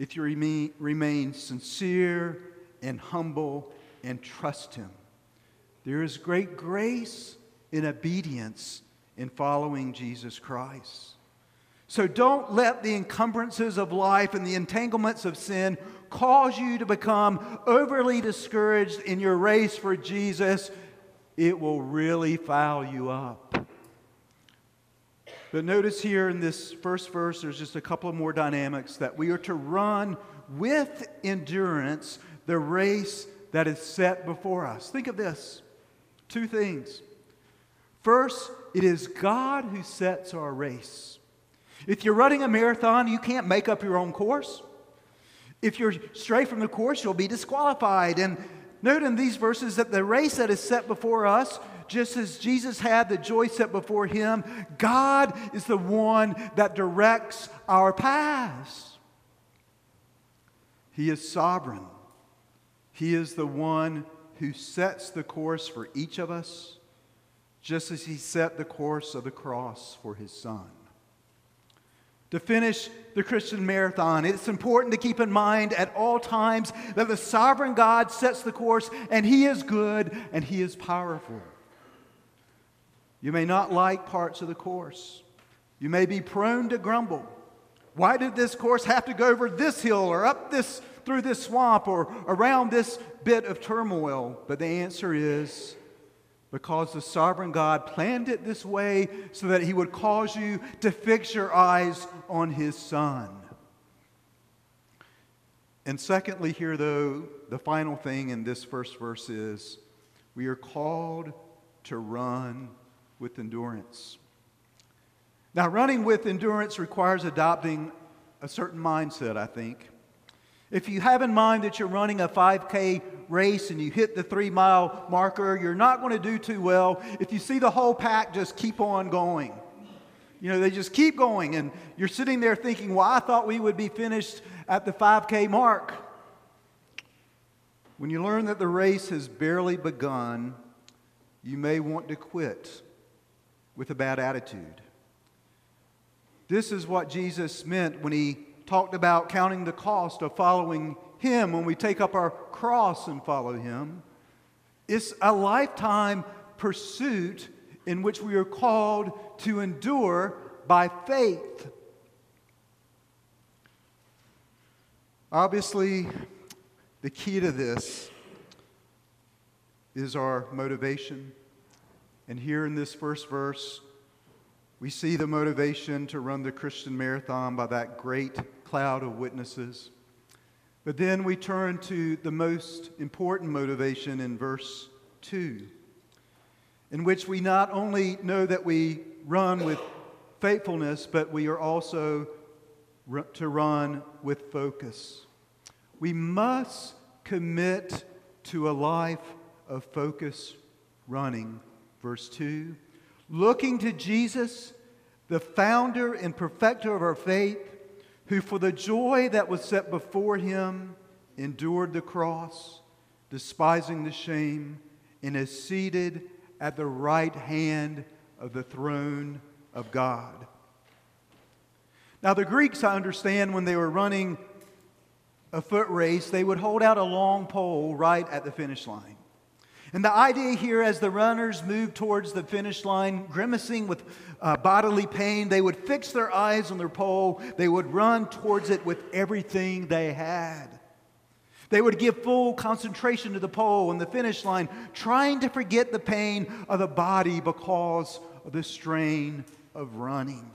if 0.00 0.16
you 0.16 0.22
remain, 0.22 0.72
remain 0.78 1.34
sincere 1.34 2.40
and 2.80 2.98
humble 2.98 3.70
and 4.02 4.20
trust 4.22 4.74
Him. 4.74 4.88
There 5.84 6.02
is 6.02 6.16
great 6.16 6.56
grace 6.56 7.36
in 7.70 7.84
obedience 7.84 8.80
in 9.18 9.28
following 9.28 9.92
Jesus 9.92 10.38
Christ. 10.38 11.10
So 11.86 12.06
don't 12.06 12.54
let 12.54 12.82
the 12.82 12.94
encumbrances 12.94 13.76
of 13.76 13.92
life 13.92 14.32
and 14.32 14.46
the 14.46 14.54
entanglements 14.54 15.26
of 15.26 15.36
sin 15.36 15.76
cause 16.08 16.58
you 16.58 16.78
to 16.78 16.86
become 16.86 17.58
overly 17.66 18.22
discouraged 18.22 19.00
in 19.00 19.20
your 19.20 19.36
race 19.36 19.76
for 19.76 19.96
Jesus. 19.98 20.70
It 21.36 21.60
will 21.60 21.82
really 21.82 22.38
foul 22.38 22.86
you 22.86 23.10
up. 23.10 23.66
But 25.52 25.64
notice 25.64 26.00
here 26.00 26.28
in 26.28 26.38
this 26.38 26.72
first 26.72 27.12
verse, 27.12 27.42
there's 27.42 27.58
just 27.58 27.74
a 27.74 27.80
couple 27.80 28.08
of 28.08 28.14
more 28.14 28.32
dynamics 28.32 28.96
that 28.98 29.18
we 29.18 29.30
are 29.30 29.38
to 29.38 29.54
run 29.54 30.16
with 30.48 31.08
endurance 31.24 32.18
the 32.46 32.58
race 32.58 33.26
that 33.52 33.66
is 33.66 33.80
set 33.80 34.26
before 34.26 34.66
us. 34.66 34.90
Think 34.90 35.06
of 35.08 35.16
this 35.16 35.62
two 36.28 36.46
things. 36.46 37.02
First, 38.02 38.50
it 38.74 38.84
is 38.84 39.08
God 39.08 39.64
who 39.64 39.82
sets 39.82 40.32
our 40.32 40.54
race. 40.54 41.18
If 41.86 42.04
you're 42.04 42.14
running 42.14 42.42
a 42.42 42.48
marathon, 42.48 43.08
you 43.08 43.18
can't 43.18 43.46
make 43.46 43.68
up 43.68 43.82
your 43.82 43.96
own 43.96 44.12
course. 44.12 44.62
If 45.60 45.78
you're 45.78 45.94
stray 46.14 46.44
from 46.44 46.60
the 46.60 46.68
course, 46.68 47.02
you'll 47.02 47.14
be 47.14 47.28
disqualified. 47.28 48.18
And 48.18 48.36
note 48.80 49.02
in 49.02 49.16
these 49.16 49.36
verses 49.36 49.76
that 49.76 49.90
the 49.90 50.04
race 50.04 50.36
that 50.36 50.50
is 50.50 50.60
set 50.60 50.86
before 50.86 51.26
us, 51.26 51.58
just 51.90 52.16
as 52.16 52.38
Jesus 52.38 52.78
had 52.78 53.08
the 53.08 53.18
joy 53.18 53.48
set 53.48 53.72
before 53.72 54.06
him, 54.06 54.44
God 54.78 55.36
is 55.52 55.64
the 55.64 55.76
one 55.76 56.36
that 56.54 56.76
directs 56.76 57.48
our 57.68 57.92
paths. 57.92 58.96
He 60.92 61.10
is 61.10 61.28
sovereign. 61.28 61.84
He 62.92 63.14
is 63.14 63.34
the 63.34 63.46
one 63.46 64.06
who 64.38 64.52
sets 64.52 65.10
the 65.10 65.24
course 65.24 65.66
for 65.66 65.88
each 65.92 66.20
of 66.20 66.30
us, 66.30 66.78
just 67.60 67.90
as 67.90 68.06
he 68.06 68.16
set 68.16 68.56
the 68.56 68.64
course 68.64 69.16
of 69.16 69.24
the 69.24 69.30
cross 69.32 69.98
for 70.00 70.14
his 70.14 70.30
son 70.30 70.70
to 72.30 72.38
finish 72.38 72.88
the 73.16 73.24
Christian 73.24 73.66
marathon. 73.66 74.24
It's 74.24 74.46
important 74.46 74.92
to 74.92 74.98
keep 74.98 75.18
in 75.18 75.32
mind 75.32 75.72
at 75.72 75.92
all 75.96 76.20
times 76.20 76.72
that 76.94 77.08
the 77.08 77.16
sovereign 77.16 77.74
God 77.74 78.12
sets 78.12 78.42
the 78.42 78.52
course 78.52 78.88
and 79.10 79.26
He 79.26 79.46
is 79.46 79.64
good 79.64 80.16
and 80.32 80.44
He 80.44 80.62
is 80.62 80.76
powerful. 80.76 81.40
You 83.20 83.32
may 83.32 83.44
not 83.44 83.72
like 83.72 84.06
parts 84.06 84.40
of 84.42 84.48
the 84.48 84.54
course, 84.54 85.22
you 85.78 85.88
may 85.88 86.06
be 86.06 86.20
prone 86.20 86.68
to 86.70 86.78
grumble. 86.78 87.26
Why 87.94 88.16
did 88.16 88.36
this 88.36 88.54
course 88.54 88.84
have 88.84 89.04
to 89.06 89.14
go 89.14 89.28
over 89.28 89.50
this 89.50 89.82
hill 89.82 90.04
or 90.04 90.24
up 90.24 90.50
this 90.50 90.80
through 91.04 91.22
this 91.22 91.42
swamp 91.42 91.88
or 91.88 92.12
around 92.26 92.70
this 92.70 92.98
bit 93.24 93.44
of 93.44 93.60
turmoil? 93.60 94.40
But 94.46 94.58
the 94.58 94.66
answer 94.66 95.12
is 95.12 95.74
because 96.52 96.92
the 96.92 97.00
sovereign 97.00 97.52
God 97.52 97.86
planned 97.86 98.28
it 98.28 98.44
this 98.44 98.64
way 98.64 99.08
so 99.32 99.48
that 99.48 99.62
he 99.62 99.72
would 99.72 99.92
cause 99.92 100.36
you 100.36 100.60
to 100.80 100.90
fix 100.90 101.34
your 101.34 101.54
eyes 101.54 102.06
on 102.28 102.52
his 102.52 102.76
son. 102.76 103.28
And 105.86 105.98
secondly, 105.98 106.52
here, 106.52 106.76
though, 106.76 107.24
the 107.48 107.58
final 107.58 107.96
thing 107.96 108.30
in 108.30 108.44
this 108.44 108.62
first 108.62 108.98
verse 108.98 109.28
is 109.28 109.78
we 110.34 110.46
are 110.46 110.56
called 110.56 111.32
to 111.84 111.96
run 111.96 112.68
with 113.20 113.38
endurance. 113.38 114.18
Now, 115.54 115.68
running 115.68 116.04
with 116.04 116.26
endurance 116.26 116.78
requires 116.78 117.24
adopting 117.24 117.92
a 118.40 118.48
certain 118.48 118.80
mindset, 118.80 119.36
I 119.36 119.46
think. 119.46 119.88
If 120.70 120.88
you 120.88 121.00
have 121.00 121.20
in 121.20 121.34
mind 121.34 121.64
that 121.64 121.78
you're 121.78 121.88
running 121.88 122.20
a 122.20 122.28
5K 122.28 123.02
race 123.28 123.70
and 123.70 123.80
you 123.80 123.90
hit 123.90 124.14
the 124.14 124.22
three 124.22 124.48
mile 124.48 125.06
marker, 125.10 125.58
you're 125.60 125.74
not 125.74 126.00
going 126.00 126.12
to 126.12 126.18
do 126.18 126.38
too 126.38 126.60
well. 126.60 127.02
If 127.20 127.32
you 127.32 127.38
see 127.38 127.58
the 127.58 127.70
whole 127.70 127.94
pack 127.94 128.32
just 128.32 128.56
keep 128.56 128.80
on 128.80 129.10
going, 129.10 129.52
you 130.40 130.48
know, 130.48 130.58
they 130.58 130.70
just 130.70 130.94
keep 130.94 131.16
going, 131.16 131.56
and 131.56 131.70
you're 131.98 132.08
sitting 132.08 132.40
there 132.40 132.56
thinking, 132.56 132.94
well, 132.94 133.06
I 133.06 133.18
thought 133.18 133.46
we 133.46 133.60
would 133.60 133.76
be 133.76 133.88
finished 133.88 134.40
at 134.68 134.86
the 134.86 134.92
5K 134.92 135.50
mark. 135.50 135.92
When 137.98 138.08
you 138.08 138.22
learn 138.22 138.46
that 138.46 138.58
the 138.58 138.68
race 138.68 139.10
has 139.10 139.28
barely 139.28 139.76
begun, 139.76 140.54
you 141.42 141.58
may 141.58 141.80
want 141.80 142.08
to 142.08 142.16
quit 142.16 142.80
with 143.76 143.90
a 143.90 143.94
bad 143.94 144.18
attitude. 144.18 144.80
This 146.48 146.72
is 146.72 146.86
what 146.86 147.08
Jesus 147.08 147.64
meant 147.64 148.00
when 148.02 148.12
he 148.12 148.38
talked 148.66 148.94
about 148.94 149.28
counting 149.28 149.64
the 149.64 149.72
cost 149.72 150.22
of 150.22 150.36
following 150.36 150.96
him 151.20 151.52
when 151.52 151.66
we 151.66 151.74
take 151.74 152.00
up 152.00 152.14
our 152.14 152.30
cross 152.30 153.06
and 153.06 153.22
follow 153.22 153.52
Him. 153.52 154.02
It's 154.88 155.12
a 155.20 155.32
lifetime 155.32 156.24
pursuit 156.56 157.48
in 157.86 158.02
which 158.02 158.20
we 158.22 158.34
are 158.34 158.44
called 158.44 159.38
to 159.40 159.60
endure 159.60 160.34
by 160.66 160.88
faith. 161.06 161.68
Obviously, 165.30 166.08
the 167.02 167.10
key 167.10 167.38
to 167.38 167.52
this 167.52 168.10
is 169.94 170.16
our 170.16 170.46
motivation. 170.52 171.32
And 172.30 172.38
here 172.38 172.64
in 172.64 172.76
this 172.76 172.94
first 172.94 173.28
verse, 173.28 173.80
we 174.78 174.88
see 174.88 175.16
the 175.16 175.26
motivation 175.26 176.06
to 176.06 176.20
run 176.20 176.44
the 176.44 176.52
Christian 176.52 176.96
marathon 176.96 177.56
by 177.56 177.66
that 177.66 177.98
great 177.98 178.38
cloud 178.62 179.02
of 179.02 179.18
witnesses. 179.18 179.90
But 180.84 180.96
then 180.96 181.24
we 181.24 181.34
turn 181.34 181.78
to 181.78 182.14
the 182.14 182.30
most 182.30 182.90
important 183.00 183.50
motivation 183.50 184.20
in 184.20 184.38
verse 184.38 184.88
2, 185.22 185.66
in 186.92 187.02
which 187.02 187.26
we 187.26 187.40
not 187.40 187.72
only 187.72 188.16
know 188.22 188.46
that 188.46 188.64
we 188.64 189.00
run 189.26 189.64
with 189.64 189.80
faithfulness, 190.38 191.08
but 191.10 191.32
we 191.32 191.48
are 191.48 191.58
also 191.58 192.28
to 193.32 193.48
run 193.48 194.04
with 194.22 194.52
focus. 194.52 195.26
We 195.98 196.12
must 196.12 196.94
commit 197.24 198.04
to 198.44 198.70
a 198.70 198.72
life 198.72 199.18
of 199.68 199.82
focus 199.86 200.54
running. 201.08 201.58
Verse 202.02 202.28
2 202.28 202.76
looking 203.28 203.78
to 203.78 203.92
Jesus, 203.92 204.72
the 205.28 205.40
founder 205.40 206.14
and 206.14 206.36
perfecter 206.36 206.94
of 206.94 207.02
our 207.02 207.14
faith 207.14 207.58
who 208.26 208.40
for 208.40 208.58
the 208.58 208.72
joy 208.72 209.28
that 209.30 209.48
was 209.48 209.64
set 209.64 209.90
before 209.90 210.36
him 210.36 210.96
endured 211.36 211.92
the 211.92 212.00
cross, 212.00 212.80
despising 213.30 214.04
the 214.04 214.12
shame, 214.12 214.78
and 215.22 215.36
is 215.36 215.64
seated 215.64 216.22
at 216.60 216.76
the 216.76 216.86
right 216.86 217.34
hand 217.34 218.04
of 218.38 218.52
the 218.52 218.62
throne 218.62 219.40
of 219.74 219.90
God. 219.90 220.46
Now, 222.22 222.34
the 222.34 222.44
Greeks, 222.44 222.84
I 222.84 222.94
understand, 222.94 223.54
when 223.54 223.64
they 223.64 223.76
were 223.76 223.90
running 223.90 224.36
a 225.52 225.62
foot 225.62 225.88
race, 225.88 226.30
they 226.30 226.44
would 226.44 226.58
hold 226.58 226.82
out 226.82 226.98
a 226.98 227.02
long 227.02 227.46
pole 227.46 227.94
right 227.94 228.28
at 228.28 228.44
the 228.44 228.52
finish 228.52 228.86
line. 228.86 229.16
And 229.92 230.04
the 230.04 230.12
idea 230.12 230.52
here, 230.52 230.82
as 230.82 231.00
the 231.00 231.10
runners 231.10 231.64
moved 231.64 231.96
towards 231.96 232.32
the 232.32 232.44
finish 232.44 232.84
line, 232.84 233.26
grimacing 233.26 233.88
with 233.88 234.04
uh, 234.40 234.56
bodily 234.56 235.06
pain, 235.06 235.48
they 235.48 235.60
would 235.60 235.76
fix 235.76 236.12
their 236.12 236.32
eyes 236.32 236.70
on 236.70 236.78
their 236.78 236.88
pole. 236.88 237.40
They 237.56 237.68
would 237.68 237.92
run 237.92 238.28
towards 238.28 238.70
it 238.70 238.86
with 238.86 238.98
everything 239.12 239.88
they 239.88 240.12
had. 240.12 240.68
They 241.70 241.80
would 241.80 241.98
give 241.98 242.22
full 242.22 242.54
concentration 242.54 243.32
to 243.32 243.40
the 243.40 243.48
pole 243.48 243.90
and 243.90 244.00
the 244.00 244.06
finish 244.06 244.44
line, 244.44 244.68
trying 244.92 245.40
to 245.40 245.48
forget 245.48 245.92
the 245.92 245.98
pain 245.98 246.52
of 246.68 246.78
the 246.78 246.88
body 246.88 247.40
because 247.40 248.20
of 248.44 248.52
the 248.52 248.62
strain 248.62 249.44
of 249.74 249.94
running. 249.96 250.50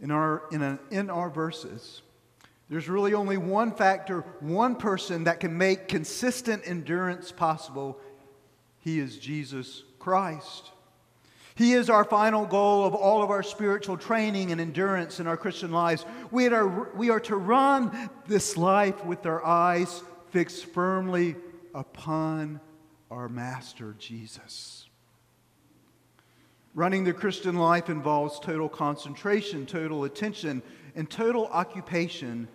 In 0.00 0.10
our, 0.10 0.42
in, 0.52 0.62
a, 0.62 0.78
in 0.90 1.10
our 1.10 1.28
verses, 1.28 2.02
there's 2.70 2.88
really 2.88 3.14
only 3.14 3.38
one 3.38 3.72
factor, 3.72 4.20
one 4.40 4.76
person 4.76 5.24
that 5.24 5.40
can 5.40 5.56
make 5.56 5.88
consistent 5.88 6.62
endurance 6.66 7.32
possible. 7.32 7.98
He 8.80 8.98
is 8.98 9.16
Jesus 9.16 9.84
Christ. 9.98 10.70
He 11.54 11.72
is 11.72 11.90
our 11.90 12.04
final 12.04 12.46
goal 12.46 12.84
of 12.84 12.94
all 12.94 13.22
of 13.22 13.30
our 13.30 13.42
spiritual 13.42 13.96
training 13.96 14.52
and 14.52 14.60
endurance 14.60 15.18
in 15.18 15.26
our 15.26 15.36
Christian 15.36 15.72
lives. 15.72 16.04
We 16.30 16.46
are, 16.48 16.94
we 16.94 17.10
are 17.10 17.20
to 17.20 17.36
run 17.36 18.10
this 18.26 18.56
life 18.56 19.04
with 19.04 19.26
our 19.26 19.44
eyes 19.44 20.02
fixed 20.30 20.66
firmly 20.66 21.36
upon 21.74 22.60
our 23.10 23.28
Master 23.28 23.96
Jesus. 23.98 24.86
Running 26.74 27.02
the 27.02 27.12
Christian 27.14 27.56
life 27.56 27.88
involves 27.88 28.38
total 28.38 28.68
concentration, 28.68 29.66
total 29.66 30.04
attention, 30.04 30.62
and 30.94 31.10
total 31.10 31.46
occupation 31.46 32.46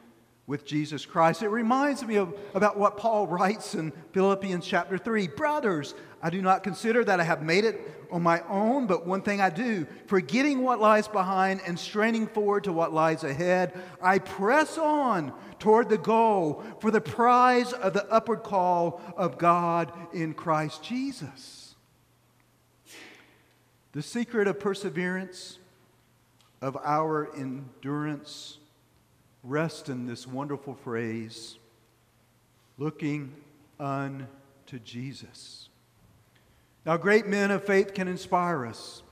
with 0.45 0.65
Jesus 0.65 1.06
Christ. 1.06 1.41
It 1.41 1.47
reminds 1.49 2.03
me 2.03 2.17
of 2.17 2.38
about 2.53 2.77
what 2.77 2.97
Paul 2.97 3.27
writes 3.27 3.75
in 3.75 3.93
Philippians 4.12 4.65
chapter 4.65 4.97
3. 4.97 5.27
Brothers, 5.27 5.95
I 6.21 6.29
do 6.29 6.41
not 6.41 6.63
consider 6.63 7.03
that 7.06 7.19
I 7.19 7.23
have 7.23 7.41
made 7.41 7.63
it 7.63 8.08
on 8.12 8.21
my 8.21 8.41
own, 8.47 8.86
but 8.86 9.08
one 9.08 9.21
thing 9.21 9.41
I 9.41 9.49
do, 9.49 9.88
forgetting 10.08 10.62
what 10.62 10.79
lies 10.79 11.08
behind 11.08 11.62
and 11.65 11.79
straining 11.79 12.27
forward 12.27 12.65
to 12.65 12.73
what 12.73 12.93
lies 12.93 13.23
ahead, 13.23 13.73
I 14.01 14.19
press 14.19 14.77
on 14.77 15.34
toward 15.60 15.89
the 15.89 15.97
goal 15.97 16.63
for 16.79 16.91
the 16.91 17.01
prize 17.01 17.71
of 17.73 17.93
the 17.93 18.06
upward 18.12 18.43
call 18.43 19.01
of 19.17 19.38
God 19.38 19.91
in 20.13 20.34
Christ 20.34 20.84
Jesus. 20.84 21.75
The 23.93 24.01
secret 24.01 24.47
of 24.47 24.60
perseverance, 24.60 25.58
of 26.62 26.77
our 26.84 27.34
endurance, 27.36 28.58
rest 29.43 29.89
in 29.89 30.06
this 30.06 30.25
wonderful 30.25 30.73
phrase 30.73 31.58
looking 32.77 33.34
unto 33.79 34.79
Jesus. 34.84 35.69
Now, 36.86 36.97
great 36.97 37.27
men 37.27 37.51
of 37.51 37.63
faith 37.63 37.93
can 37.93 38.08
inspire 38.08 38.65
us. 38.65 39.03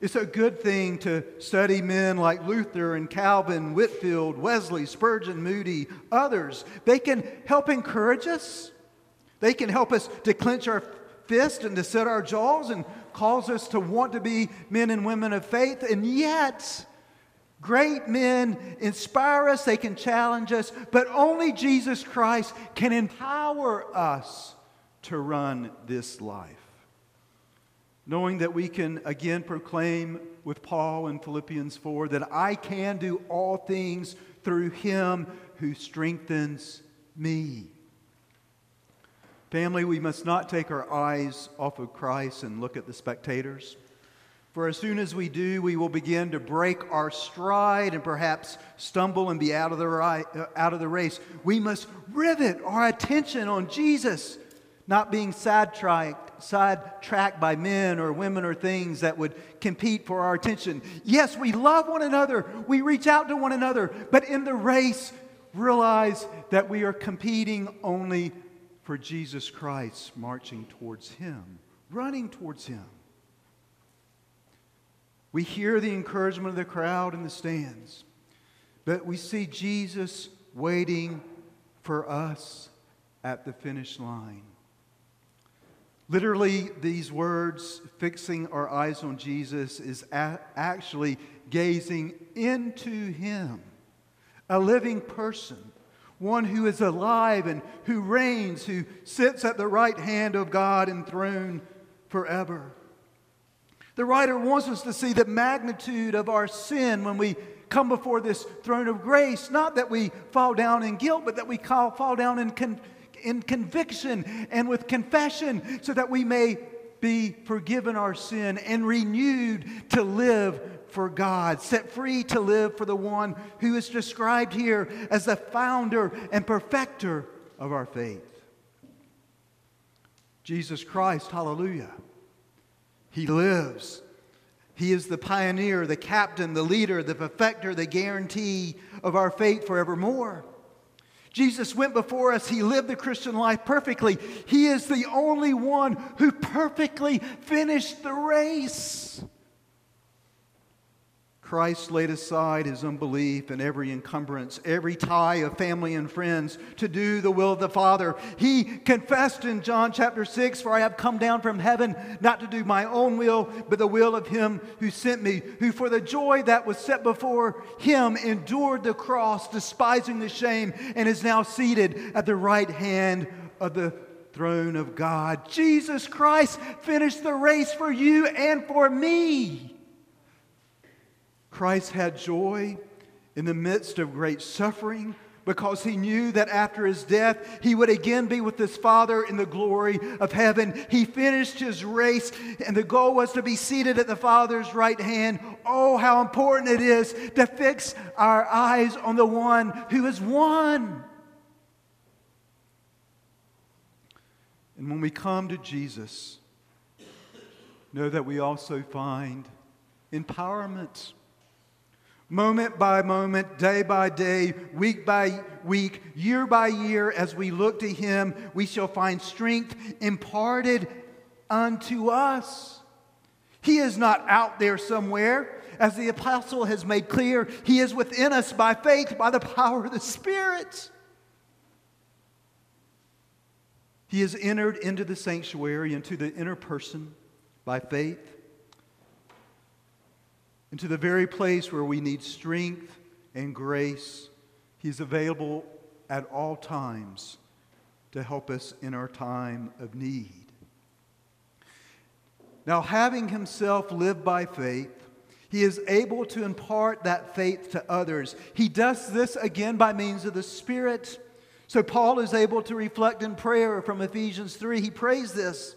It's 0.00 0.16
a 0.16 0.26
good 0.26 0.60
thing 0.60 0.98
to 0.98 1.24
study 1.38 1.82
men 1.82 2.18
like 2.18 2.46
Luther 2.46 2.94
and 2.94 3.10
Calvin, 3.10 3.74
Whitefield, 3.74 4.38
Wesley, 4.38 4.86
Spurgeon, 4.86 5.42
Moody, 5.42 5.86
others. 6.12 6.64
They 6.84 6.98
can 6.98 7.24
help 7.46 7.68
encourage 7.68 8.26
us. 8.26 8.70
They 9.40 9.54
can 9.54 9.68
help 9.68 9.92
us 9.92 10.08
to 10.24 10.34
clench 10.34 10.68
our 10.68 10.84
fist 11.26 11.64
and 11.64 11.76
to 11.76 11.84
set 11.84 12.06
our 12.06 12.22
jaws 12.22 12.70
and 12.70 12.84
cause 13.12 13.50
us 13.50 13.68
to 13.68 13.80
want 13.80 14.12
to 14.12 14.20
be 14.20 14.48
men 14.70 14.90
and 14.90 15.04
women 15.04 15.32
of 15.32 15.44
faith. 15.44 15.82
And 15.82 16.06
yet, 16.06 16.86
Great 17.60 18.06
men 18.06 18.56
inspire 18.80 19.48
us, 19.48 19.64
they 19.64 19.76
can 19.76 19.96
challenge 19.96 20.52
us, 20.52 20.72
but 20.92 21.08
only 21.08 21.52
Jesus 21.52 22.04
Christ 22.04 22.54
can 22.74 22.92
empower 22.92 23.96
us 23.96 24.54
to 25.02 25.18
run 25.18 25.70
this 25.86 26.20
life. 26.20 26.54
Knowing 28.06 28.38
that 28.38 28.54
we 28.54 28.68
can 28.68 29.00
again 29.04 29.42
proclaim 29.42 30.20
with 30.44 30.62
Paul 30.62 31.08
in 31.08 31.18
Philippians 31.18 31.76
4 31.76 32.08
that 32.08 32.32
I 32.32 32.54
can 32.54 32.96
do 32.96 33.20
all 33.28 33.56
things 33.56 34.16
through 34.44 34.70
him 34.70 35.26
who 35.56 35.74
strengthens 35.74 36.82
me. 37.16 37.64
Family, 39.50 39.84
we 39.84 39.98
must 39.98 40.24
not 40.24 40.48
take 40.48 40.70
our 40.70 40.90
eyes 40.92 41.48
off 41.58 41.78
of 41.78 41.92
Christ 41.92 42.44
and 42.44 42.60
look 42.60 42.76
at 42.76 42.86
the 42.86 42.92
spectators. 42.92 43.76
For 44.52 44.66
as 44.66 44.78
soon 44.78 44.98
as 44.98 45.14
we 45.14 45.28
do, 45.28 45.60
we 45.60 45.76
will 45.76 45.88
begin 45.88 46.30
to 46.30 46.40
break 46.40 46.90
our 46.90 47.10
stride 47.10 47.94
and 47.94 48.02
perhaps 48.02 48.58
stumble 48.76 49.30
and 49.30 49.38
be 49.38 49.54
out 49.54 49.72
of 49.72 49.78
the, 49.78 49.86
uh, 49.86 50.46
out 50.56 50.72
of 50.72 50.80
the 50.80 50.88
race. 50.88 51.20
We 51.44 51.60
must 51.60 51.86
rivet 52.12 52.60
our 52.64 52.88
attention 52.88 53.46
on 53.48 53.68
Jesus, 53.68 54.38
not 54.86 55.12
being 55.12 55.32
sidetracked, 55.32 56.42
sidetracked 56.42 57.40
by 57.40 57.56
men 57.56 57.98
or 58.00 58.12
women 58.12 58.44
or 58.44 58.54
things 58.54 59.00
that 59.00 59.18
would 59.18 59.34
compete 59.60 60.06
for 60.06 60.20
our 60.20 60.34
attention. 60.34 60.82
Yes, 61.04 61.36
we 61.36 61.52
love 61.52 61.86
one 61.86 62.02
another, 62.02 62.46
we 62.66 62.80
reach 62.80 63.06
out 63.06 63.28
to 63.28 63.36
one 63.36 63.52
another, 63.52 63.92
but 64.10 64.24
in 64.24 64.44
the 64.44 64.54
race, 64.54 65.12
realize 65.52 66.26
that 66.50 66.68
we 66.68 66.84
are 66.84 66.92
competing 66.92 67.76
only 67.82 68.32
for 68.82 68.96
Jesus 68.96 69.50
Christ, 69.50 70.16
marching 70.16 70.64
towards 70.66 71.10
Him, 71.12 71.58
running 71.90 72.30
towards 72.30 72.66
Him. 72.66 72.84
We 75.32 75.42
hear 75.42 75.80
the 75.80 75.92
encouragement 75.92 76.48
of 76.50 76.56
the 76.56 76.64
crowd 76.64 77.14
in 77.14 77.22
the 77.22 77.30
stands, 77.30 78.04
but 78.84 79.04
we 79.04 79.16
see 79.16 79.46
Jesus 79.46 80.30
waiting 80.54 81.20
for 81.82 82.08
us 82.08 82.70
at 83.22 83.44
the 83.44 83.52
finish 83.52 83.98
line. 83.98 84.42
Literally, 86.08 86.70
these 86.80 87.12
words, 87.12 87.82
fixing 87.98 88.46
our 88.46 88.68
eyes 88.70 89.04
on 89.04 89.18
Jesus, 89.18 89.78
is 89.78 90.04
a- 90.10 90.40
actually 90.56 91.18
gazing 91.50 92.14
into 92.34 93.12
Him, 93.12 93.60
a 94.48 94.58
living 94.58 95.02
person, 95.02 95.72
one 96.18 96.44
who 96.44 96.66
is 96.66 96.80
alive 96.80 97.46
and 97.46 97.60
who 97.84 98.00
reigns, 98.00 98.64
who 98.64 98.84
sits 99.04 99.44
at 99.44 99.58
the 99.58 99.66
right 99.66 99.98
hand 99.98 100.34
of 100.34 100.50
God 100.50 100.88
enthroned 100.88 101.60
forever. 102.08 102.72
The 103.98 104.04
writer 104.04 104.38
wants 104.38 104.68
us 104.68 104.82
to 104.82 104.92
see 104.92 105.12
the 105.12 105.24
magnitude 105.24 106.14
of 106.14 106.28
our 106.28 106.46
sin 106.46 107.02
when 107.02 107.18
we 107.18 107.34
come 107.68 107.88
before 107.88 108.20
this 108.20 108.44
throne 108.62 108.86
of 108.86 109.02
grace. 109.02 109.50
Not 109.50 109.74
that 109.74 109.90
we 109.90 110.12
fall 110.30 110.54
down 110.54 110.84
in 110.84 110.94
guilt, 110.94 111.24
but 111.24 111.34
that 111.34 111.48
we 111.48 111.56
fall 111.56 112.14
down 112.14 112.38
in, 112.38 112.52
con- 112.52 112.80
in 113.24 113.42
conviction 113.42 114.46
and 114.52 114.68
with 114.68 114.86
confession 114.86 115.80
so 115.82 115.92
that 115.94 116.08
we 116.10 116.22
may 116.22 116.58
be 117.00 117.30
forgiven 117.44 117.96
our 117.96 118.14
sin 118.14 118.58
and 118.58 118.86
renewed 118.86 119.64
to 119.90 120.04
live 120.04 120.60
for 120.90 121.08
God, 121.08 121.60
set 121.60 121.90
free 121.90 122.22
to 122.22 122.38
live 122.38 122.76
for 122.76 122.84
the 122.84 122.94
one 122.94 123.34
who 123.58 123.74
is 123.74 123.88
described 123.88 124.52
here 124.52 124.88
as 125.10 125.24
the 125.24 125.34
founder 125.34 126.12
and 126.30 126.46
perfecter 126.46 127.26
of 127.58 127.72
our 127.72 127.86
faith. 127.86 128.22
Jesus 130.44 130.84
Christ, 130.84 131.32
hallelujah. 131.32 131.90
He 133.18 133.26
lives. 133.26 134.00
He 134.76 134.92
is 134.92 135.08
the 135.08 135.18
pioneer, 135.18 135.88
the 135.88 135.96
captain, 135.96 136.54
the 136.54 136.62
leader, 136.62 137.02
the 137.02 137.16
perfecter, 137.16 137.74
the 137.74 137.84
guarantee 137.84 138.76
of 139.02 139.16
our 139.16 139.32
fate 139.32 139.66
forevermore. 139.66 140.44
Jesus 141.32 141.74
went 141.74 141.94
before 141.94 142.32
us. 142.32 142.48
He 142.48 142.62
lived 142.62 142.86
the 142.86 142.94
Christian 142.94 143.34
life 143.34 143.64
perfectly. 143.64 144.18
He 144.46 144.68
is 144.68 144.86
the 144.86 145.04
only 145.12 145.52
one 145.52 145.94
who 146.18 146.30
perfectly 146.30 147.18
finished 147.40 148.04
the 148.04 148.12
race. 148.12 149.20
Christ 151.48 151.90
laid 151.90 152.10
aside 152.10 152.66
his 152.66 152.84
unbelief 152.84 153.48
and 153.48 153.62
every 153.62 153.90
encumbrance, 153.90 154.60
every 154.66 154.94
tie 154.94 155.36
of 155.36 155.56
family 155.56 155.94
and 155.94 156.12
friends 156.12 156.58
to 156.76 156.88
do 156.88 157.22
the 157.22 157.30
will 157.30 157.50
of 157.50 157.58
the 157.58 157.70
Father. 157.70 158.16
He 158.36 158.64
confessed 158.64 159.46
in 159.46 159.62
John 159.62 159.90
chapter 159.90 160.26
6 160.26 160.60
For 160.60 160.74
I 160.74 160.80
have 160.80 160.98
come 160.98 161.16
down 161.16 161.40
from 161.40 161.58
heaven 161.58 161.96
not 162.20 162.40
to 162.40 162.46
do 162.46 162.64
my 162.64 162.84
own 162.84 163.16
will, 163.16 163.50
but 163.66 163.78
the 163.78 163.86
will 163.86 164.14
of 164.14 164.26
him 164.26 164.60
who 164.78 164.90
sent 164.90 165.22
me, 165.22 165.40
who 165.58 165.72
for 165.72 165.88
the 165.88 166.02
joy 166.02 166.42
that 166.42 166.66
was 166.66 166.76
set 166.76 167.02
before 167.02 167.64
him 167.78 168.18
endured 168.18 168.82
the 168.82 168.92
cross, 168.92 169.48
despising 169.48 170.18
the 170.18 170.28
shame, 170.28 170.74
and 170.96 171.08
is 171.08 171.24
now 171.24 171.42
seated 171.42 172.14
at 172.14 172.26
the 172.26 172.36
right 172.36 172.68
hand 172.68 173.26
of 173.58 173.72
the 173.72 173.94
throne 174.34 174.76
of 174.76 174.94
God. 174.94 175.48
Jesus 175.48 176.06
Christ 176.06 176.60
finished 176.82 177.22
the 177.22 177.32
race 177.32 177.72
for 177.72 177.90
you 177.90 178.26
and 178.26 178.66
for 178.66 178.90
me. 178.90 179.77
Christ 181.50 181.92
had 181.92 182.18
joy 182.18 182.78
in 183.36 183.44
the 183.44 183.54
midst 183.54 183.98
of 183.98 184.12
great 184.12 184.42
suffering 184.42 185.14
because 185.48 185.82
he 185.82 185.96
knew 185.96 186.30
that 186.32 186.50
after 186.50 186.84
his 186.84 187.04
death, 187.04 187.60
he 187.62 187.74
would 187.74 187.88
again 187.88 188.26
be 188.26 188.42
with 188.42 188.58
his 188.58 188.76
Father 188.76 189.22
in 189.22 189.38
the 189.38 189.46
glory 189.46 189.98
of 190.20 190.30
heaven. 190.30 190.78
He 190.90 191.06
finished 191.06 191.58
his 191.58 191.82
race, 191.82 192.32
and 192.66 192.76
the 192.76 192.82
goal 192.82 193.14
was 193.14 193.32
to 193.32 193.42
be 193.42 193.56
seated 193.56 193.98
at 193.98 194.06
the 194.06 194.14
Father's 194.14 194.74
right 194.74 195.00
hand. 195.00 195.40
Oh, 195.64 195.96
how 195.96 196.20
important 196.20 196.68
it 196.68 196.82
is 196.82 197.14
to 197.36 197.46
fix 197.46 197.94
our 198.18 198.46
eyes 198.46 198.94
on 198.96 199.16
the 199.16 199.24
one 199.24 199.70
who 199.88 200.04
has 200.04 200.20
won. 200.20 201.02
And 204.76 204.90
when 204.90 205.00
we 205.00 205.08
come 205.08 205.48
to 205.48 205.56
Jesus, 205.56 206.40
know 207.94 208.10
that 208.10 208.26
we 208.26 208.38
also 208.38 208.82
find 208.82 209.46
empowerment 210.12 211.14
moment 212.28 212.78
by 212.78 213.02
moment, 213.02 213.58
day 213.58 213.82
by 213.82 214.10
day, 214.10 214.54
week 214.74 215.06
by 215.06 215.40
week, 215.64 216.02
year 216.14 216.46
by 216.46 216.68
year, 216.68 217.10
as 217.10 217.34
we 217.34 217.50
look 217.50 217.80
to 217.80 217.88
Him, 217.88 218.34
we 218.54 218.66
shall 218.66 218.88
find 218.88 219.20
strength 219.20 219.74
imparted 220.00 220.88
unto 221.48 222.08
us. 222.08 222.80
He 223.62 223.78
is 223.78 223.96
not 223.96 224.24
out 224.28 224.58
there 224.58 224.78
somewhere. 224.78 225.54
As 225.78 225.96
the 225.96 226.08
apostle 226.08 226.64
has 226.64 226.84
made 226.84 227.08
clear, 227.08 227.48
He 227.64 227.78
is 227.78 227.94
within 227.94 228.32
us 228.32 228.52
by 228.52 228.74
faith, 228.74 229.16
by 229.16 229.30
the 229.30 229.40
power 229.40 229.86
of 229.86 229.92
the 229.92 230.00
Spirit. 230.00 230.90
He 234.08 234.22
has 234.22 234.34
entered 234.34 234.76
into 234.78 235.04
the 235.04 235.16
sanctuary, 235.16 235.92
into 235.92 236.16
the 236.16 236.34
inner 236.34 236.56
person 236.56 237.14
by 237.64 237.78
faith 237.78 238.18
into 240.72 240.88
the 240.88 240.96
very 240.96 241.26
place 241.26 241.72
where 241.72 241.84
we 241.84 242.00
need 242.00 242.22
strength 242.22 242.98
and 243.34 243.54
grace. 243.54 244.28
He's 244.78 245.00
available 245.00 245.64
at 246.10 246.26
all 246.26 246.56
times 246.56 247.38
to 248.12 248.22
help 248.22 248.50
us 248.50 248.74
in 248.82 248.94
our 248.94 249.08
time 249.08 249.72
of 249.80 249.94
need. 249.94 250.46
Now, 252.66 252.82
having 252.82 253.28
himself 253.28 253.90
lived 253.92 254.24
by 254.24 254.44
faith, 254.44 254.90
He 255.48 255.64
is 255.64 255.80
able 255.88 256.26
to 256.26 256.44
impart 256.44 257.04
that 257.04 257.34
faith 257.34 257.70
to 257.72 257.90
others. 257.90 258.36
He 258.52 258.68
does 258.68 259.10
this 259.12 259.36
again 259.36 259.76
by 259.76 259.94
means 259.94 260.26
of 260.26 260.34
the 260.34 260.42
Spirit. 260.42 261.18
So 261.66 261.82
Paul 261.82 262.18
is 262.18 262.34
able 262.34 262.62
to 262.62 262.74
reflect 262.74 263.22
in 263.22 263.34
prayer 263.34 263.80
from 263.80 264.02
Ephesians 264.02 264.56
3. 264.56 264.80
He 264.80 264.90
prays 264.90 265.32
this 265.32 265.76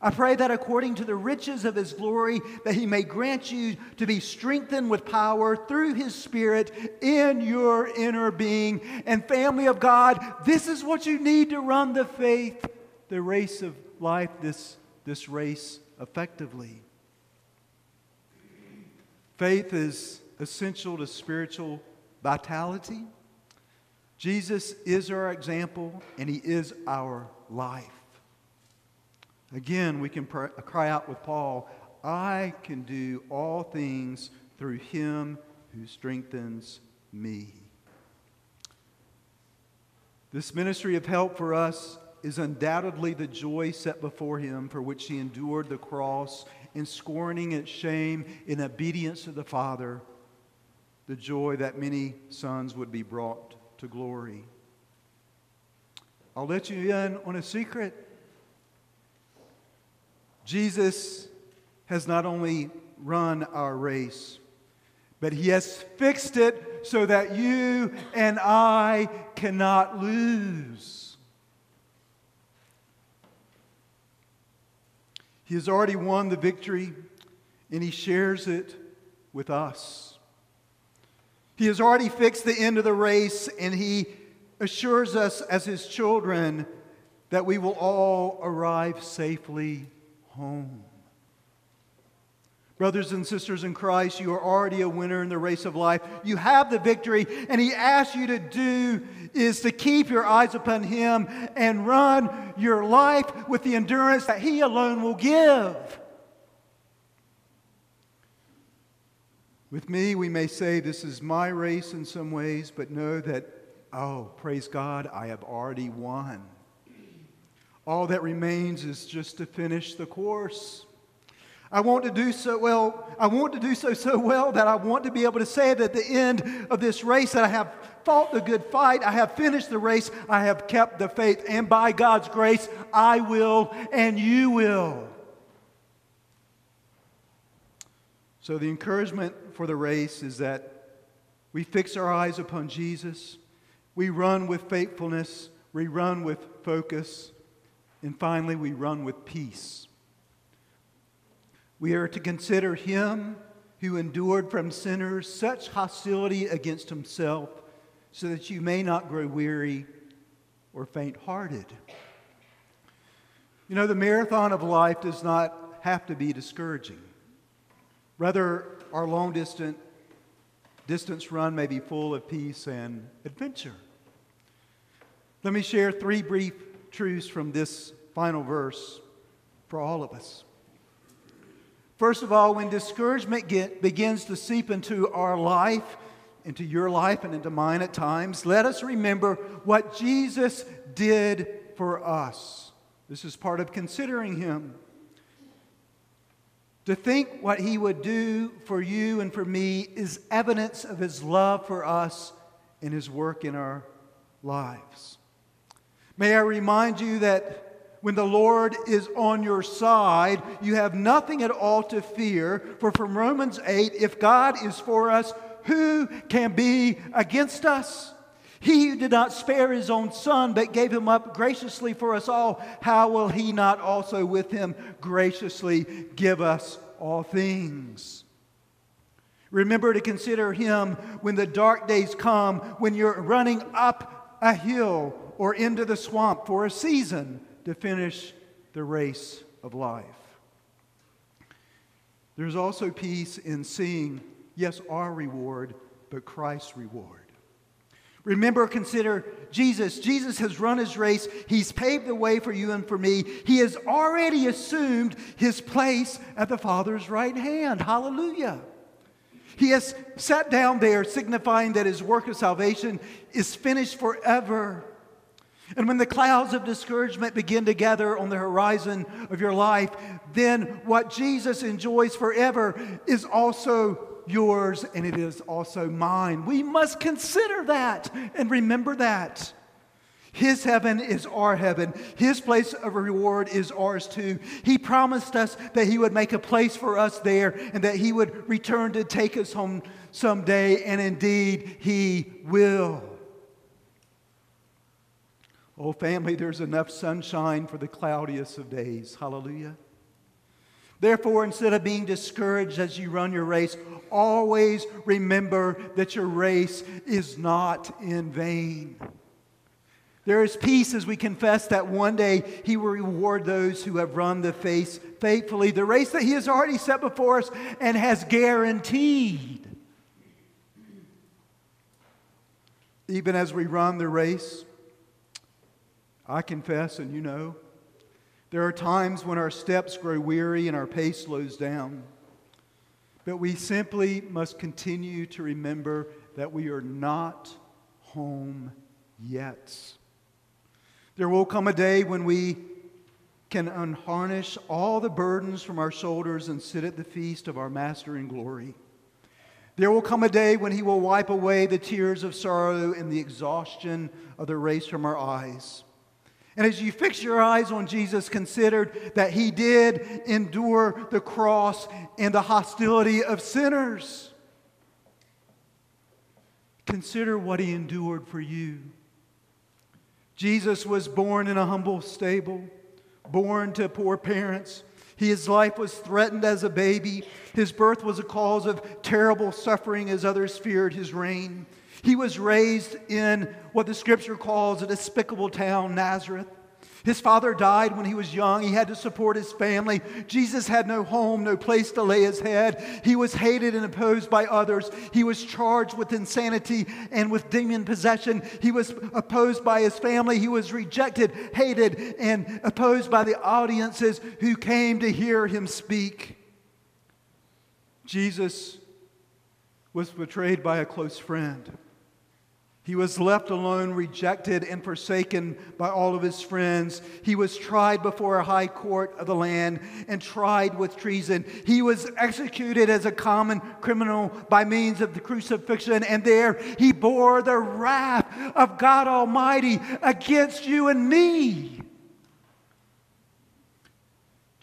I 0.00 0.10
pray 0.10 0.36
that 0.36 0.52
according 0.52 0.94
to 0.96 1.04
the 1.04 1.16
riches 1.16 1.64
of 1.64 1.74
his 1.74 1.92
glory, 1.92 2.40
that 2.64 2.74
he 2.74 2.86
may 2.86 3.02
grant 3.02 3.50
you 3.50 3.76
to 3.96 4.06
be 4.06 4.20
strengthened 4.20 4.90
with 4.90 5.04
power 5.04 5.56
through 5.56 5.94
his 5.94 6.14
spirit 6.14 6.70
in 7.02 7.40
your 7.40 7.88
inner 7.88 8.30
being. 8.30 8.80
And 9.06 9.26
family 9.26 9.66
of 9.66 9.80
God, 9.80 10.24
this 10.44 10.68
is 10.68 10.84
what 10.84 11.04
you 11.04 11.18
need 11.18 11.50
to 11.50 11.60
run 11.60 11.94
the 11.94 12.04
faith, 12.04 12.64
the 13.08 13.20
race 13.20 13.60
of 13.62 13.74
life, 13.98 14.30
this, 14.40 14.76
this 15.04 15.28
race 15.28 15.80
effectively. 16.00 16.80
Faith 19.36 19.72
is 19.72 20.20
essential 20.38 20.96
to 20.98 21.06
spiritual 21.08 21.82
vitality. 22.22 23.04
Jesus 24.16 24.72
is 24.84 25.10
our 25.10 25.32
example, 25.32 26.02
and 26.18 26.28
he 26.28 26.36
is 26.36 26.72
our 26.86 27.28
life. 27.50 27.97
Again, 29.54 30.00
we 30.00 30.08
can 30.08 30.26
cry 30.26 30.90
out 30.90 31.08
with 31.08 31.22
Paul 31.22 31.68
I 32.04 32.54
can 32.62 32.82
do 32.82 33.22
all 33.28 33.62
things 33.62 34.30
through 34.56 34.78
him 34.78 35.38
who 35.74 35.86
strengthens 35.86 36.80
me. 37.12 37.54
This 40.32 40.54
ministry 40.54 40.96
of 40.96 41.06
help 41.06 41.36
for 41.36 41.54
us 41.54 41.98
is 42.22 42.38
undoubtedly 42.38 43.14
the 43.14 43.26
joy 43.26 43.70
set 43.70 44.00
before 44.00 44.38
him 44.38 44.68
for 44.68 44.82
which 44.82 45.06
he 45.06 45.18
endured 45.18 45.68
the 45.68 45.78
cross 45.78 46.44
in 46.74 46.84
scorning 46.84 47.52
its 47.52 47.70
shame 47.70 48.24
in 48.46 48.60
obedience 48.60 49.24
to 49.24 49.32
the 49.32 49.44
Father, 49.44 50.00
the 51.06 51.16
joy 51.16 51.56
that 51.56 51.78
many 51.78 52.14
sons 52.28 52.74
would 52.74 52.92
be 52.92 53.02
brought 53.02 53.54
to 53.78 53.88
glory. 53.88 54.44
I'll 56.36 56.46
let 56.46 56.70
you 56.70 56.94
in 56.94 57.16
on 57.24 57.36
a 57.36 57.42
secret. 57.42 58.07
Jesus 60.48 61.28
has 61.84 62.08
not 62.08 62.24
only 62.24 62.70
run 62.96 63.44
our 63.44 63.76
race, 63.76 64.38
but 65.20 65.34
he 65.34 65.50
has 65.50 65.76
fixed 65.98 66.38
it 66.38 66.86
so 66.86 67.04
that 67.04 67.36
you 67.36 67.92
and 68.14 68.38
I 68.40 69.10
cannot 69.34 69.98
lose. 69.98 71.18
He 75.44 75.54
has 75.54 75.68
already 75.68 75.96
won 75.96 76.30
the 76.30 76.36
victory, 76.36 76.94
and 77.70 77.82
he 77.82 77.90
shares 77.90 78.46
it 78.46 78.74
with 79.34 79.50
us. 79.50 80.16
He 81.56 81.66
has 81.66 81.78
already 81.78 82.08
fixed 82.08 82.46
the 82.46 82.58
end 82.58 82.78
of 82.78 82.84
the 82.84 82.94
race, 82.94 83.50
and 83.60 83.74
he 83.74 84.06
assures 84.60 85.14
us 85.14 85.42
as 85.42 85.66
his 85.66 85.86
children 85.86 86.66
that 87.28 87.44
we 87.44 87.58
will 87.58 87.76
all 87.78 88.40
arrive 88.42 89.04
safely 89.04 89.88
home. 90.38 90.84
Brothers 92.78 93.10
and 93.10 93.26
sisters 93.26 93.64
in 93.64 93.74
Christ, 93.74 94.20
you 94.20 94.32
are 94.32 94.42
already 94.42 94.82
a 94.82 94.88
winner 94.88 95.20
in 95.20 95.28
the 95.28 95.36
race 95.36 95.64
of 95.64 95.74
life. 95.74 96.00
You 96.22 96.36
have 96.36 96.70
the 96.70 96.78
victory, 96.78 97.26
and 97.48 97.60
He 97.60 97.74
asks 97.74 98.14
you 98.14 98.28
to 98.28 98.38
do 98.38 99.04
is 99.34 99.60
to 99.62 99.72
keep 99.72 100.08
your 100.08 100.24
eyes 100.24 100.54
upon 100.54 100.84
Him 100.84 101.26
and 101.56 101.86
run 101.86 102.54
your 102.56 102.84
life 102.84 103.48
with 103.48 103.64
the 103.64 103.74
endurance 103.74 104.26
that 104.26 104.40
He 104.40 104.60
alone 104.60 105.02
will 105.02 105.16
give. 105.16 105.76
With 109.72 109.90
me, 109.90 110.14
we 110.14 110.28
may 110.28 110.46
say 110.46 110.78
this 110.78 111.02
is 111.02 111.20
my 111.20 111.48
race 111.48 111.92
in 111.92 112.04
some 112.04 112.30
ways, 112.30 112.72
but 112.74 112.92
know 112.92 113.20
that, 113.20 113.46
oh, 113.92 114.30
praise 114.36 114.68
God, 114.68 115.10
I 115.12 115.26
have 115.26 115.42
already 115.42 115.88
won. 115.88 116.42
All 117.88 118.06
that 118.08 118.22
remains 118.22 118.84
is 118.84 119.06
just 119.06 119.38
to 119.38 119.46
finish 119.46 119.94
the 119.94 120.04
course. 120.04 120.84
I 121.72 121.80
want 121.80 122.04
to 122.04 122.10
do 122.10 122.32
so 122.32 122.58
well, 122.58 123.10
I 123.18 123.28
want 123.28 123.54
to 123.54 123.58
do 123.58 123.74
so 123.74 123.94
so 123.94 124.18
well 124.18 124.52
that 124.52 124.68
I 124.68 124.74
want 124.74 125.04
to 125.04 125.10
be 125.10 125.24
able 125.24 125.40
to 125.40 125.46
say 125.46 125.72
that 125.72 125.82
at 125.82 125.92
the 125.94 126.04
end 126.04 126.66
of 126.68 126.80
this 126.80 127.02
race 127.02 127.32
that 127.32 127.44
I 127.44 127.48
have 127.48 127.74
fought 128.04 128.34
the 128.34 128.42
good 128.42 128.66
fight, 128.66 129.02
I 129.02 129.12
have 129.12 129.32
finished 129.32 129.70
the 129.70 129.78
race, 129.78 130.10
I 130.28 130.44
have 130.44 130.68
kept 130.68 130.98
the 130.98 131.08
faith, 131.08 131.42
and 131.48 131.66
by 131.66 131.92
God's 131.92 132.28
grace, 132.28 132.68
I 132.92 133.20
will 133.20 133.74
and 133.90 134.18
you 134.18 134.50
will. 134.50 135.08
So 138.42 138.58
the 138.58 138.68
encouragement 138.68 139.34
for 139.54 139.66
the 139.66 139.76
race 139.76 140.22
is 140.22 140.36
that 140.38 140.74
we 141.54 141.64
fix 141.64 141.96
our 141.96 142.12
eyes 142.12 142.38
upon 142.38 142.68
Jesus, 142.68 143.38
we 143.94 144.10
run 144.10 144.46
with 144.46 144.68
faithfulness, 144.68 145.48
we 145.72 145.86
run 145.86 146.22
with 146.22 146.46
focus. 146.64 147.32
And 148.02 148.18
finally, 148.18 148.54
we 148.56 148.72
run 148.72 149.04
with 149.04 149.24
peace. 149.24 149.88
We 151.80 151.94
are 151.94 152.08
to 152.08 152.20
consider 152.20 152.74
him 152.74 153.36
who 153.80 153.96
endured 153.96 154.50
from 154.50 154.70
sinners 154.70 155.32
such 155.32 155.68
hostility 155.68 156.46
against 156.46 156.88
himself, 156.88 157.50
so 158.10 158.28
that 158.28 158.50
you 158.50 158.60
may 158.60 158.82
not 158.82 159.08
grow 159.08 159.26
weary 159.26 159.86
or 160.72 160.86
faint 160.86 161.16
hearted. 161.24 161.66
You 163.68 163.76
know, 163.76 163.86
the 163.86 163.94
marathon 163.94 164.52
of 164.52 164.62
life 164.62 165.00
does 165.00 165.22
not 165.22 165.78
have 165.82 166.06
to 166.06 166.16
be 166.16 166.32
discouraging. 166.32 167.00
Rather, 168.16 168.78
our 168.92 169.06
long 169.06 169.32
distance, 169.32 169.78
distance 170.86 171.30
run 171.30 171.54
may 171.54 171.66
be 171.66 171.78
full 171.78 172.14
of 172.14 172.26
peace 172.26 172.66
and 172.66 173.08
adventure. 173.24 173.74
Let 175.44 175.52
me 175.52 175.62
share 175.62 175.92
three 175.92 176.22
brief 176.22 176.54
truths 176.90 177.26
from 177.26 177.52
this 177.52 177.92
final 178.14 178.42
verse 178.42 179.00
for 179.68 179.80
all 179.80 180.02
of 180.02 180.12
us. 180.12 180.44
First 181.96 182.22
of 182.22 182.32
all, 182.32 182.54
when 182.54 182.70
discouragement 182.70 183.48
get, 183.48 183.82
begins 183.82 184.24
to 184.26 184.36
seep 184.36 184.70
into 184.70 185.08
our 185.12 185.36
life, 185.36 185.96
into 186.44 186.62
your 186.64 186.88
life, 186.88 187.24
and 187.24 187.34
into 187.34 187.50
mine 187.50 187.82
at 187.82 187.92
times, 187.92 188.46
let 188.46 188.66
us 188.66 188.82
remember 188.82 189.34
what 189.64 189.96
Jesus 189.96 190.64
did 190.94 191.48
for 191.76 192.04
us. 192.06 192.72
This 193.08 193.24
is 193.24 193.36
part 193.36 193.58
of 193.58 193.72
considering 193.72 194.40
Him. 194.40 194.74
To 196.84 196.94
think 196.94 197.42
what 197.42 197.58
He 197.60 197.76
would 197.76 198.00
do 198.00 198.52
for 198.64 198.80
you 198.80 199.20
and 199.20 199.32
for 199.32 199.44
me 199.44 199.80
is 199.80 200.20
evidence 200.30 200.84
of 200.84 200.98
His 200.98 201.22
love 201.22 201.66
for 201.66 201.84
us 201.84 202.32
and 202.80 202.92
His 202.94 203.10
work 203.10 203.44
in 203.44 203.54
our 203.54 203.84
lives. 204.42 205.17
May 206.18 206.34
I 206.34 206.40
remind 206.40 207.00
you 207.00 207.20
that 207.20 207.64
when 208.00 208.16
the 208.16 208.26
Lord 208.26 208.76
is 208.88 209.08
on 209.16 209.42
your 209.44 209.62
side, 209.62 210.42
you 210.60 210.74
have 210.74 210.94
nothing 210.94 211.42
at 211.42 211.52
all 211.52 211.82
to 211.84 212.02
fear. 212.02 212.76
For 212.80 212.90
from 212.90 213.16
Romans 213.16 213.60
8, 213.64 213.92
if 213.94 214.18
God 214.18 214.56
is 214.64 214.78
for 214.78 215.10
us, 215.10 215.32
who 215.64 216.06
can 216.28 216.52
be 216.54 216.98
against 217.14 217.64
us? 217.64 218.12
He 218.60 218.88
who 218.88 218.96
did 218.96 219.12
not 219.12 219.32
spare 219.32 219.72
his 219.72 219.90
own 219.90 220.12
son, 220.12 220.52
but 220.52 220.72
gave 220.72 220.92
him 220.92 221.08
up 221.08 221.36
graciously 221.36 221.94
for 221.94 222.16
us 222.16 222.28
all, 222.28 222.64
how 222.82 223.10
will 223.10 223.28
he 223.28 223.52
not 223.52 223.80
also 223.80 224.24
with 224.24 224.50
him 224.50 224.74
graciously 225.00 225.86
give 226.16 226.40
us 226.40 226.78
all 226.98 227.22
things? 227.22 228.24
Remember 229.52 229.92
to 229.92 230.00
consider 230.00 230.52
him 230.52 230.94
when 231.20 231.36
the 231.36 231.46
dark 231.46 231.86
days 231.86 232.16
come, 232.16 232.58
when 232.78 232.94
you're 232.94 233.20
running 233.20 233.62
up 233.74 234.38
a 234.42 234.52
hill 234.52 235.27
or 235.38 235.54
into 235.54 235.84
the 235.84 235.96
swamp 235.96 236.46
for 236.46 236.66
a 236.66 236.70
season 236.70 237.40
to 237.64 237.74
finish 237.74 238.34
the 238.74 238.84
race 238.84 239.42
of 239.62 239.72
life. 239.72 240.04
There's 242.36 242.56
also 242.56 242.90
peace 242.90 243.38
in 243.38 243.64
seeing, 243.64 244.20
yes, 244.54 244.80
our 244.90 245.12
reward, 245.12 245.74
but 246.10 246.24
Christ's 246.24 246.76
reward. 246.76 247.20
Remember, 248.24 248.66
consider 248.66 249.24
Jesus. 249.50 249.98
Jesus 250.00 250.38
has 250.38 250.60
run 250.60 250.78
his 250.78 250.98
race. 250.98 251.26
He's 251.46 251.72
paved 251.72 252.06
the 252.06 252.14
way 252.14 252.40
for 252.40 252.52
you 252.52 252.72
and 252.72 252.86
for 252.86 252.98
me. 252.98 253.24
He 253.46 253.58
has 253.58 253.76
already 253.86 254.48
assumed 254.48 255.16
his 255.36 255.60
place 255.60 256.18
at 256.36 256.48
the 256.48 256.58
Father's 256.58 257.08
right 257.08 257.36
hand. 257.36 257.80
Hallelujah. 257.80 258.60
He 259.56 259.70
has 259.70 259.94
sat 260.16 260.50
down 260.50 260.78
there, 260.78 261.04
signifying 261.04 261.72
that 261.72 261.86
his 261.86 262.02
work 262.02 262.28
of 262.28 262.36
salvation 262.36 263.00
is 263.32 263.54
finished 263.54 263.98
forever. 263.98 264.84
And 265.76 265.86
when 265.86 265.98
the 265.98 266.06
clouds 266.06 266.54
of 266.54 266.64
discouragement 266.64 267.34
begin 267.34 267.66
to 267.66 267.74
gather 267.74 268.16
on 268.16 268.28
the 268.28 268.36
horizon 268.36 269.06
of 269.30 269.40
your 269.40 269.52
life, 269.52 269.90
then 270.32 270.80
what 270.84 271.10
Jesus 271.10 271.62
enjoys 271.62 272.16
forever 272.16 273.00
is 273.06 273.24
also 273.24 274.22
yours 274.26 274.84
and 274.94 275.06
it 275.06 275.16
is 275.16 275.40
also 275.42 275.88
mine. 275.88 276.46
We 276.46 276.62
must 276.62 277.00
consider 277.00 277.64
that 277.64 278.10
and 278.34 278.50
remember 278.50 278.96
that. 278.96 279.52
His 280.32 280.62
heaven 280.62 281.00
is 281.00 281.26
our 281.26 281.56
heaven. 281.56 281.94
His 282.16 282.40
place 282.40 282.72
of 282.72 282.94
reward 282.94 283.48
is 283.48 283.70
ours 283.72 284.06
too. 284.06 284.38
He 284.62 284.78
promised 284.78 285.34
us 285.34 285.56
that 285.74 285.88
He 285.88 285.98
would 285.98 286.12
make 286.12 286.32
a 286.32 286.38
place 286.38 286.76
for 286.76 286.98
us 286.98 287.18
there 287.20 287.58
and 287.72 287.82
that 287.82 287.96
He 287.96 288.12
would 288.12 288.48
return 288.48 288.92
to 288.92 289.04
take 289.04 289.36
us 289.36 289.52
home 289.52 289.82
someday, 290.12 290.84
and 290.84 291.00
indeed 291.00 291.76
He 291.80 292.26
will. 292.44 293.02
Oh, 295.80 295.92
family, 295.92 296.34
there's 296.34 296.60
enough 296.60 296.90
sunshine 296.90 297.68
for 297.68 297.78
the 297.78 297.86
cloudiest 297.86 298.58
of 298.58 298.68
days. 298.68 299.16
Hallelujah. 299.18 299.76
Therefore, 300.98 301.44
instead 301.44 301.72
of 301.72 301.84
being 301.84 302.04
discouraged 302.04 302.80
as 302.80 302.98
you 302.98 303.10
run 303.10 303.32
your 303.32 303.44
race, 303.44 303.76
always 304.10 304.84
remember 305.04 305.80
that 305.94 306.16
your 306.16 306.26
race 306.26 306.82
is 307.06 307.38
not 307.38 307.94
in 308.00 308.32
vain. 308.32 308.96
There 310.24 310.42
is 310.42 310.56
peace 310.56 310.94
as 310.94 311.06
we 311.06 311.16
confess 311.16 311.68
that 311.68 311.86
one 311.86 312.16
day 312.16 312.42
He 312.64 312.76
will 312.76 312.90
reward 312.90 313.44
those 313.44 313.84
who 313.84 313.98
have 313.98 314.16
run 314.16 314.42
the 314.42 314.52
face 314.52 314.98
faithfully, 315.20 315.70
the 315.70 315.84
race 315.84 316.10
that 316.10 316.22
He 316.22 316.32
has 316.32 316.48
already 316.48 316.76
set 316.76 317.00
before 317.00 317.38
us 317.38 317.50
and 317.80 317.96
has 317.96 318.24
guaranteed. 318.24 319.64
Even 323.06 323.36
as 323.36 323.54
we 323.54 323.64
run 323.66 323.96
the 323.96 324.08
race, 324.08 324.64
I 326.28 326.42
confess, 326.42 326.98
and 326.98 327.14
you 327.14 327.22
know, 327.22 327.56
there 328.50 328.62
are 328.62 328.72
times 328.72 329.24
when 329.24 329.38
our 329.38 329.50
steps 329.50 329.96
grow 329.96 330.20
weary 330.20 330.68
and 330.68 330.76
our 330.76 330.86
pace 330.86 331.24
slows 331.24 331.56
down. 331.56 332.02
But 333.24 333.38
we 333.38 333.54
simply 333.54 334.22
must 334.22 334.58
continue 334.58 335.26
to 335.26 335.42
remember 335.42 336.08
that 336.36 336.52
we 336.52 336.68
are 336.68 336.80
not 336.80 337.50
home 338.00 338.72
yet. 339.18 339.76
There 341.16 341.28
will 341.28 341.44
come 341.44 341.66
a 341.66 341.72
day 341.72 342.04
when 342.04 342.24
we 342.24 342.56
can 343.50 343.68
unharness 343.68 344.58
all 344.68 345.00
the 345.00 345.10
burdens 345.10 345.62
from 345.62 345.78
our 345.78 345.90
shoulders 345.90 346.48
and 346.48 346.60
sit 346.60 346.84
at 346.84 346.96
the 346.96 347.04
feast 347.04 347.48
of 347.48 347.56
our 347.56 347.70
Master 347.70 348.16
in 348.16 348.28
glory. 348.28 348.74
There 349.76 349.90
will 349.90 350.02
come 350.02 350.22
a 350.22 350.28
day 350.28 350.56
when 350.56 350.72
He 350.72 350.82
will 350.82 351.00
wipe 351.00 351.30
away 351.30 351.66
the 351.66 351.78
tears 351.78 352.22
of 352.24 352.34
sorrow 352.34 352.92
and 352.92 353.10
the 353.10 353.18
exhaustion 353.20 354.10
of 354.38 354.46
the 354.46 354.56
race 354.56 354.86
from 354.86 355.04
our 355.04 355.16
eyes. 355.16 355.84
And 356.58 356.66
as 356.66 356.82
you 356.82 356.90
fix 356.90 357.22
your 357.22 357.40
eyes 357.40 357.70
on 357.70 357.86
Jesus, 357.86 358.28
consider 358.28 358.90
that 359.14 359.30
He 359.30 359.52
did 359.52 360.00
endure 360.26 361.06
the 361.12 361.20
cross 361.20 361.86
and 362.18 362.34
the 362.34 362.42
hostility 362.42 363.22
of 363.22 363.40
sinners. 363.40 364.32
Consider 366.84 367.38
what 367.38 367.60
He 367.60 367.72
endured 367.72 368.26
for 368.26 368.40
you. 368.40 368.80
Jesus 370.34 370.84
was 370.84 371.06
born 371.06 371.46
in 371.46 371.56
a 371.56 371.64
humble 371.64 372.00
stable, 372.00 372.64
born 373.30 373.72
to 373.74 373.88
poor 373.88 374.16
parents. 374.16 374.82
His 375.14 375.48
life 375.48 375.78
was 375.78 375.94
threatened 375.94 376.44
as 376.44 376.64
a 376.64 376.70
baby. 376.70 377.22
His 377.54 377.70
birth 377.70 378.02
was 378.02 378.18
a 378.18 378.24
cause 378.24 378.66
of 378.66 378.82
terrible 379.02 379.52
suffering 379.52 380.10
as 380.10 380.24
others 380.24 380.58
feared 380.58 380.92
his 380.92 381.14
reign. 381.14 381.66
He 382.02 382.16
was 382.16 382.38
raised 382.38 382.96
in 383.08 383.54
what 383.72 383.86
the 383.86 383.94
scripture 383.94 384.36
calls 384.36 384.82
a 384.82 384.86
despicable 384.86 385.48
town, 385.48 385.94
Nazareth. 385.94 386.46
His 387.04 387.20
father 387.20 387.54
died 387.54 387.96
when 387.96 388.04
he 388.04 388.14
was 388.14 388.34
young. 388.34 388.62
He 388.62 388.72
had 388.72 388.88
to 388.88 388.96
support 388.96 389.36
his 389.36 389.52
family. 389.52 390.00
Jesus 390.26 390.66
had 390.66 390.86
no 390.86 391.04
home, 391.04 391.44
no 391.44 391.56
place 391.56 391.92
to 391.92 392.02
lay 392.02 392.22
his 392.22 392.40
head. 392.40 392.84
He 393.04 393.16
was 393.16 393.32
hated 393.34 393.74
and 393.74 393.84
opposed 393.84 394.28
by 394.28 394.46
others. 394.46 394.90
He 395.12 395.24
was 395.24 395.42
charged 395.42 395.96
with 395.96 396.12
insanity 396.12 396.86
and 397.10 397.30
with 397.30 397.50
demon 397.50 397.84
possession. 397.84 398.42
He 398.60 398.72
was 398.72 398.94
opposed 399.14 399.64
by 399.64 399.80
his 399.80 399.98
family. 399.98 400.38
He 400.38 400.48
was 400.48 400.72
rejected, 400.72 401.32
hated, 401.54 402.16
and 402.18 402.60
opposed 402.64 403.10
by 403.10 403.24
the 403.24 403.40
audiences 403.40 404.20
who 404.40 404.56
came 404.56 405.00
to 405.00 405.10
hear 405.10 405.46
him 405.46 405.66
speak. 405.66 406.36
Jesus 408.04 408.76
was 409.92 410.10
betrayed 410.10 410.62
by 410.62 410.78
a 410.78 410.86
close 410.86 411.18
friend. 411.18 411.78
He 412.88 412.94
was 412.94 413.20
left 413.20 413.50
alone, 413.50 413.92
rejected, 413.92 414.64
and 414.64 414.82
forsaken 414.82 415.58
by 415.76 415.90
all 415.90 416.14
of 416.14 416.22
his 416.22 416.40
friends. 416.40 417.02
He 417.20 417.34
was 417.34 417.58
tried 417.58 418.02
before 418.02 418.38
a 418.38 418.44
high 418.44 418.66
court 418.66 419.14
of 419.18 419.26
the 419.26 419.34
land 419.34 419.80
and 420.08 420.22
tried 420.22 420.78
with 420.78 420.96
treason. 420.96 421.44
He 421.66 421.82
was 421.82 422.10
executed 422.16 422.88
as 422.88 423.04
a 423.04 423.12
common 423.12 423.60
criminal 423.82 424.32
by 424.48 424.64
means 424.64 425.02
of 425.02 425.12
the 425.12 425.20
crucifixion, 425.20 426.02
and 426.02 426.24
there 426.24 426.54
he 426.78 426.92
bore 426.92 427.42
the 427.42 427.58
wrath 427.58 428.26
of 428.56 428.78
God 428.78 429.06
Almighty 429.06 429.78
against 430.00 430.66
you 430.66 430.88
and 430.88 431.10
me. 431.10 431.82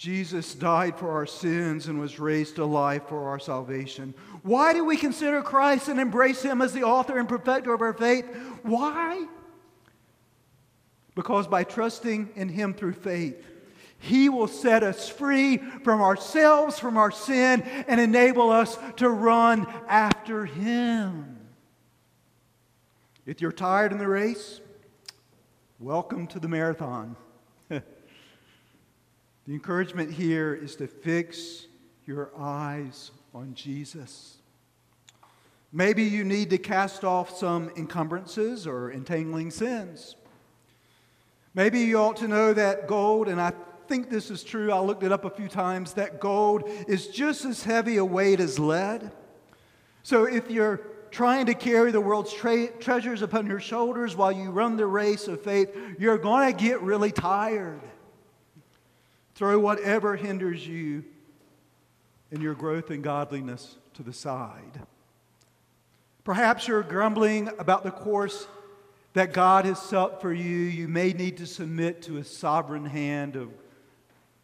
Jesus 0.06 0.54
died 0.54 1.00
for 1.00 1.10
our 1.10 1.26
sins 1.26 1.88
and 1.88 2.00
was 2.00 2.20
raised 2.20 2.58
to 2.58 2.66
life 2.66 3.08
for 3.10 3.28
our 3.28 3.40
salvation. 3.40 4.14
Why 4.44 4.72
do 4.72 4.86
we 4.86 4.98
consider 4.98 5.42
Christ 5.42 5.88
and 5.88 6.00
embrace 6.00 6.44
Him 6.44 6.62
as 6.62 6.74
the 6.74 6.84
author 6.84 7.18
and 7.18 7.28
perfecter 7.28 7.74
of 7.74 7.82
our 7.82 7.92
faith? 7.92 8.24
Why? 8.62 9.26
Because 11.16 11.48
by 11.48 11.64
trusting 11.64 12.30
in 12.36 12.50
Him 12.50 12.76
through 12.76 12.94
faith, 12.94 13.44
He 13.98 14.30
will 14.30 14.48
set 14.48 14.84
us 14.84 15.10
free 15.10 15.58
from 15.84 16.04
ourselves, 16.04 16.78
from 16.78 16.98
our 16.98 17.10
sin, 17.10 17.64
and 17.88 18.00
enable 18.00 18.52
us 18.52 18.78
to 18.98 19.10
run 19.10 19.66
after 19.88 20.46
Him. 20.46 21.40
If 23.26 23.42
you're 23.42 23.52
tired 23.52 23.92
in 23.92 23.98
the 23.98 24.08
race, 24.08 24.62
welcome 25.80 26.28
to 26.28 26.40
the 26.40 26.48
marathon. 26.48 27.16
The 29.48 29.54
encouragement 29.54 30.12
here 30.12 30.56
is 30.56 30.76
to 30.78 30.88
fix 30.88 31.68
your 32.08 32.32
eyes 32.38 33.12
on 33.34 33.54
Jesus. 33.54 34.38
Maybe 35.72 36.04
you 36.04 36.24
need 36.24 36.50
to 36.50 36.58
cast 36.58 37.04
off 37.04 37.38
some 37.38 37.70
encumbrances 37.78 38.66
or 38.66 38.92
entangling 38.92 39.52
sins. 39.52 40.16
Maybe 41.54 41.82
you 41.82 41.98
ought 41.98 42.18
to 42.18 42.28
know 42.28 42.54
that 42.54 42.88
gold, 42.88 43.28
and 43.28 43.40
I 43.40 43.54
think 43.88 44.10
this 44.10 44.32
is 44.32 44.44
true, 44.44 44.72
I 44.72 44.80
looked 44.80 45.04
it 45.04 45.12
up 45.12 45.26
a 45.26 45.30
few 45.30 45.48
times, 45.48 45.94
that 45.94 46.20
gold 46.20 46.64
is 46.88 47.08
just 47.08 47.46
as 47.46 47.64
heavy 47.64 47.98
a 47.98 48.06
weight 48.06 48.40
as 48.40 48.58
lead. 48.58 49.12
So 50.02 50.26
if 50.26 50.50
you're 50.50 50.82
trying 51.12 51.46
to 51.46 51.54
carry 51.54 51.92
the 51.92 52.02
world's 52.02 52.34
tra- 52.34 52.72
treasures 52.80 53.22
upon 53.22 53.46
your 53.46 53.60
shoulders 53.60 54.16
while 54.16 54.32
you 54.32 54.50
run 54.50 54.76
the 54.76 54.88
race 54.88 55.28
of 55.28 55.42
faith, 55.44 55.70
you're 56.00 56.18
going 56.18 56.52
to 56.52 56.64
get 56.64 56.82
really 56.82 57.12
tired. 57.12 57.82
Throw 59.36 59.60
whatever 59.60 60.16
hinders 60.16 60.66
you 60.66 61.04
in 62.32 62.42
your 62.42 62.54
growth 62.54 62.90
in 62.90 63.02
godliness 63.02 63.76
to 63.94 64.04
the 64.04 64.14
side. 64.14 64.82
Perhaps 66.24 66.68
you're 66.68 66.82
grumbling 66.82 67.50
about 67.60 67.84
the 67.84 67.92
course 67.92 68.48
that 69.14 69.32
God 69.32 69.66
has 69.66 69.80
set 69.82 70.22
for 70.22 70.34
you. 70.34 70.58
You 70.58 70.88
may 70.88 71.14
need 71.14 71.38
to 71.38 71.46
submit 71.46 72.02
to 72.04 72.18
a 72.18 72.24
sovereign 72.24 72.86
hand 72.86 73.36
of 73.36 73.50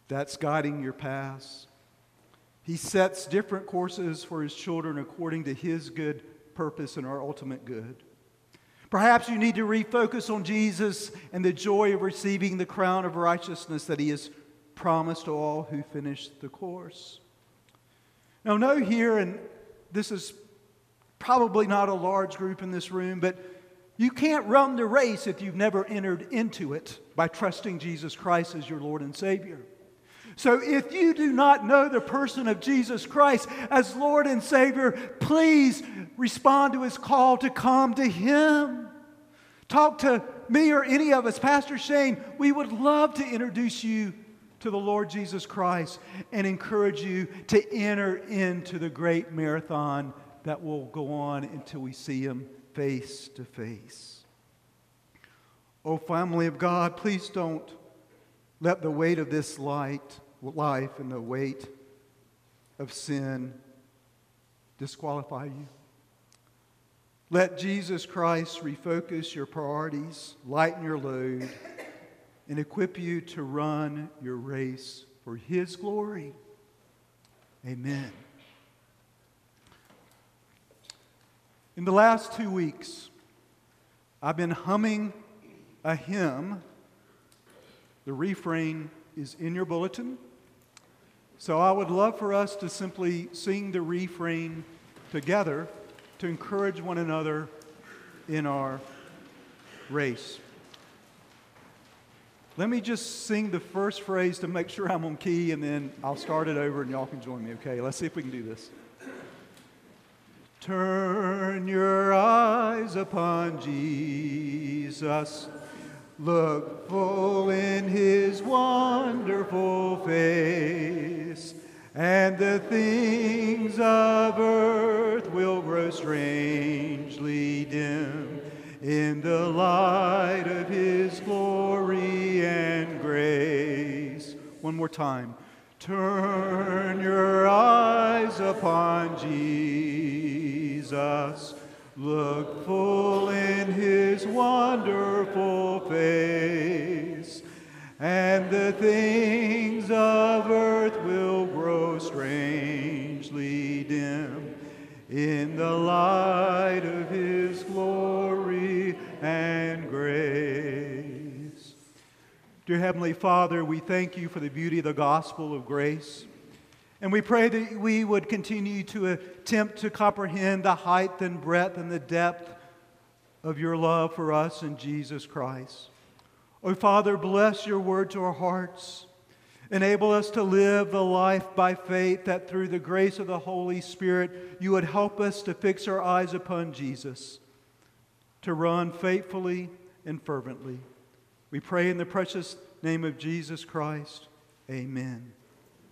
that's 0.08 0.36
guiding 0.36 0.82
your 0.82 0.92
paths. 0.92 1.66
He 2.62 2.76
sets 2.76 3.26
different 3.26 3.66
courses 3.66 4.22
for 4.22 4.42
his 4.42 4.54
children 4.54 4.98
according 4.98 5.44
to 5.44 5.54
his 5.54 5.90
good 5.90 6.22
purpose 6.54 6.96
and 6.96 7.06
our 7.06 7.20
ultimate 7.20 7.64
good. 7.64 7.96
Perhaps 8.90 9.28
you 9.28 9.38
need 9.38 9.54
to 9.54 9.66
refocus 9.66 10.32
on 10.32 10.44
Jesus 10.44 11.12
and 11.32 11.42
the 11.42 11.52
joy 11.52 11.94
of 11.94 12.02
receiving 12.02 12.58
the 12.58 12.66
crown 12.66 13.06
of 13.06 13.16
righteousness 13.16 13.86
that 13.86 13.98
he 13.98 14.10
has 14.10 14.30
promised 14.74 15.26
to 15.26 15.32
all 15.32 15.62
who 15.62 15.82
finish 15.92 16.28
the 16.40 16.48
course. 16.48 17.20
Now, 18.44 18.56
know 18.56 18.76
here, 18.76 19.18
and 19.18 19.38
this 19.92 20.10
is 20.10 20.32
probably 21.18 21.66
not 21.66 21.88
a 21.88 21.94
large 21.94 22.36
group 22.36 22.62
in 22.62 22.70
this 22.70 22.90
room, 22.90 23.20
but 23.20 23.38
you 23.96 24.10
can't 24.10 24.46
run 24.46 24.76
the 24.76 24.86
race 24.86 25.26
if 25.26 25.40
you've 25.40 25.54
never 25.54 25.84
entered 25.86 26.26
into 26.32 26.72
it 26.72 26.98
by 27.14 27.28
trusting 27.28 27.78
Jesus 27.78 28.16
Christ 28.16 28.54
as 28.54 28.68
your 28.68 28.80
Lord 28.80 29.02
and 29.02 29.14
Savior. 29.14 29.60
So, 30.34 30.60
if 30.62 30.92
you 30.92 31.12
do 31.12 31.30
not 31.30 31.66
know 31.66 31.88
the 31.88 32.00
person 32.00 32.48
of 32.48 32.58
Jesus 32.58 33.06
Christ 33.06 33.48
as 33.70 33.94
Lord 33.94 34.26
and 34.26 34.42
Savior, 34.42 34.92
please 35.20 35.82
respond 36.16 36.72
to 36.72 36.82
his 36.82 36.96
call 36.96 37.36
to 37.38 37.50
come 37.50 37.94
to 37.94 38.04
him. 38.04 38.88
Talk 39.68 39.98
to 39.98 40.22
me 40.48 40.72
or 40.72 40.84
any 40.84 41.12
of 41.12 41.26
us. 41.26 41.38
Pastor 41.38 41.76
Shane, 41.76 42.22
we 42.38 42.50
would 42.50 42.72
love 42.72 43.14
to 43.14 43.24
introduce 43.24 43.84
you 43.84 44.14
to 44.62 44.70
the 44.70 44.78
Lord 44.78 45.10
Jesus 45.10 45.44
Christ 45.44 45.98
and 46.30 46.46
encourage 46.46 47.02
you 47.02 47.26
to 47.48 47.74
enter 47.74 48.18
into 48.28 48.78
the 48.78 48.88
great 48.88 49.32
marathon 49.32 50.14
that 50.44 50.62
will 50.62 50.86
go 50.86 51.12
on 51.12 51.42
until 51.42 51.80
we 51.80 51.92
see 51.92 52.22
Him 52.22 52.48
face 52.72 53.28
to 53.34 53.44
face. 53.44 54.24
Oh, 55.84 55.98
family 55.98 56.46
of 56.46 56.58
God, 56.58 56.96
please 56.96 57.28
don't 57.28 57.68
let 58.60 58.82
the 58.82 58.90
weight 58.90 59.18
of 59.18 59.30
this 59.30 59.58
light, 59.58 60.20
life 60.40 61.00
and 61.00 61.10
the 61.10 61.20
weight 61.20 61.68
of 62.78 62.92
sin 62.92 63.52
disqualify 64.78 65.46
you. 65.46 65.66
Let 67.30 67.58
Jesus 67.58 68.06
Christ 68.06 68.62
refocus 68.62 69.34
your 69.34 69.46
priorities, 69.46 70.36
lighten 70.46 70.84
your 70.84 70.98
load, 70.98 71.48
and 72.48 72.58
equip 72.58 72.98
you 72.98 73.20
to 73.20 73.42
run 73.42 74.10
your 74.22 74.36
race 74.36 75.04
for 75.24 75.36
His 75.36 75.76
glory. 75.76 76.32
Amen. 77.66 78.10
In 81.76 81.84
the 81.84 81.92
last 81.92 82.34
two 82.34 82.50
weeks, 82.50 83.08
I've 84.22 84.36
been 84.36 84.50
humming 84.50 85.12
a 85.84 85.96
hymn. 85.96 86.62
The 88.04 88.12
refrain 88.12 88.90
is 89.16 89.36
in 89.40 89.54
your 89.54 89.64
bulletin. 89.64 90.18
So 91.38 91.58
I 91.58 91.72
would 91.72 91.90
love 91.90 92.18
for 92.18 92.34
us 92.34 92.54
to 92.56 92.68
simply 92.68 93.28
sing 93.32 93.72
the 93.72 93.80
refrain 93.80 94.64
together 95.10 95.66
to 96.18 96.26
encourage 96.26 96.80
one 96.80 96.98
another 96.98 97.48
in 98.28 98.46
our 98.46 98.80
race. 99.90 100.38
Let 102.58 102.68
me 102.68 102.82
just 102.82 103.24
sing 103.24 103.50
the 103.50 103.60
first 103.60 104.02
phrase 104.02 104.38
to 104.40 104.48
make 104.48 104.68
sure 104.68 104.92
I'm 104.92 105.06
on 105.06 105.16
key, 105.16 105.52
and 105.52 105.62
then 105.62 105.90
I'll 106.04 106.16
start 106.16 106.48
it 106.48 106.58
over 106.58 106.82
and 106.82 106.90
y'all 106.90 107.06
can 107.06 107.22
join 107.22 107.42
me, 107.42 107.54
okay? 107.54 107.80
Let's 107.80 107.96
see 107.96 108.04
if 108.04 108.14
we 108.14 108.20
can 108.20 108.30
do 108.30 108.42
this. 108.42 108.68
Turn 110.60 111.66
your 111.66 112.12
eyes 112.12 112.94
upon 112.94 113.58
Jesus. 113.62 115.48
Look 116.18 116.90
full 116.90 117.48
in 117.48 117.88
his 117.88 118.42
wonderful 118.42 119.96
face, 120.04 121.54
and 121.94 122.36
the 122.36 122.58
things 122.58 123.78
of 123.78 124.38
earth 124.38 125.30
will 125.30 125.62
grow 125.62 125.88
strangely 125.88 127.64
dim 127.64 128.42
in 128.82 129.22
the 129.22 129.48
light 129.48 130.46
of 130.46 130.68
his 130.68 131.18
glory. 131.20 132.01
One 134.62 134.76
more 134.76 134.88
time. 134.88 135.34
Turn 135.80 137.00
your 137.00 137.48
eyes 137.48 138.38
upon 138.38 139.18
Jesus. 139.18 140.94
Look 141.96 142.64
full 142.64 143.30
in 143.30 143.72
his 143.72 144.24
wonderful 144.24 145.80
face, 145.80 147.42
and 147.98 148.48
the 148.52 148.72
things 148.74 149.90
of 149.90 150.48
earth 150.48 150.96
will 151.02 151.46
grow 151.46 151.98
strangely 151.98 153.82
dim 153.82 154.54
in 155.10 155.56
the 155.56 155.72
light 155.72 156.84
of 156.84 157.10
his 157.10 157.31
Dear 162.64 162.78
Heavenly 162.78 163.12
Father, 163.12 163.64
we 163.64 163.80
thank 163.80 164.16
you 164.16 164.28
for 164.28 164.38
the 164.38 164.48
beauty 164.48 164.78
of 164.78 164.84
the 164.84 164.92
gospel 164.92 165.52
of 165.52 165.66
grace. 165.66 166.26
And 167.00 167.10
we 167.10 167.20
pray 167.20 167.48
that 167.48 167.80
we 167.80 168.04
would 168.04 168.28
continue 168.28 168.84
to 168.84 169.08
attempt 169.08 169.78
to 169.78 169.90
comprehend 169.90 170.62
the 170.62 170.76
height 170.76 171.20
and 171.20 171.40
breadth 171.40 171.76
and 171.76 171.90
the 171.90 171.98
depth 171.98 172.54
of 173.42 173.58
your 173.58 173.76
love 173.76 174.14
for 174.14 174.32
us 174.32 174.62
in 174.62 174.76
Jesus 174.76 175.26
Christ. 175.26 175.88
Oh, 176.62 176.76
Father, 176.76 177.16
bless 177.16 177.66
your 177.66 177.80
word 177.80 178.12
to 178.12 178.22
our 178.22 178.32
hearts. 178.32 179.06
Enable 179.72 180.12
us 180.12 180.30
to 180.30 180.44
live 180.44 180.92
the 180.92 181.02
life 181.02 181.56
by 181.56 181.74
faith 181.74 182.26
that 182.26 182.48
through 182.48 182.68
the 182.68 182.78
grace 182.78 183.18
of 183.18 183.26
the 183.26 183.40
Holy 183.40 183.80
Spirit, 183.80 184.58
you 184.60 184.70
would 184.70 184.84
help 184.84 185.18
us 185.18 185.42
to 185.42 185.54
fix 185.54 185.88
our 185.88 186.00
eyes 186.00 186.32
upon 186.32 186.72
Jesus, 186.72 187.40
to 188.42 188.54
run 188.54 188.92
faithfully 188.92 189.68
and 190.06 190.22
fervently. 190.22 190.78
We 191.52 191.60
pray 191.60 191.90
in 191.90 191.98
the 191.98 192.06
precious 192.06 192.56
name 192.82 193.04
of 193.04 193.18
Jesus 193.18 193.64
Christ. 193.64 194.28
Amen. 194.70 195.34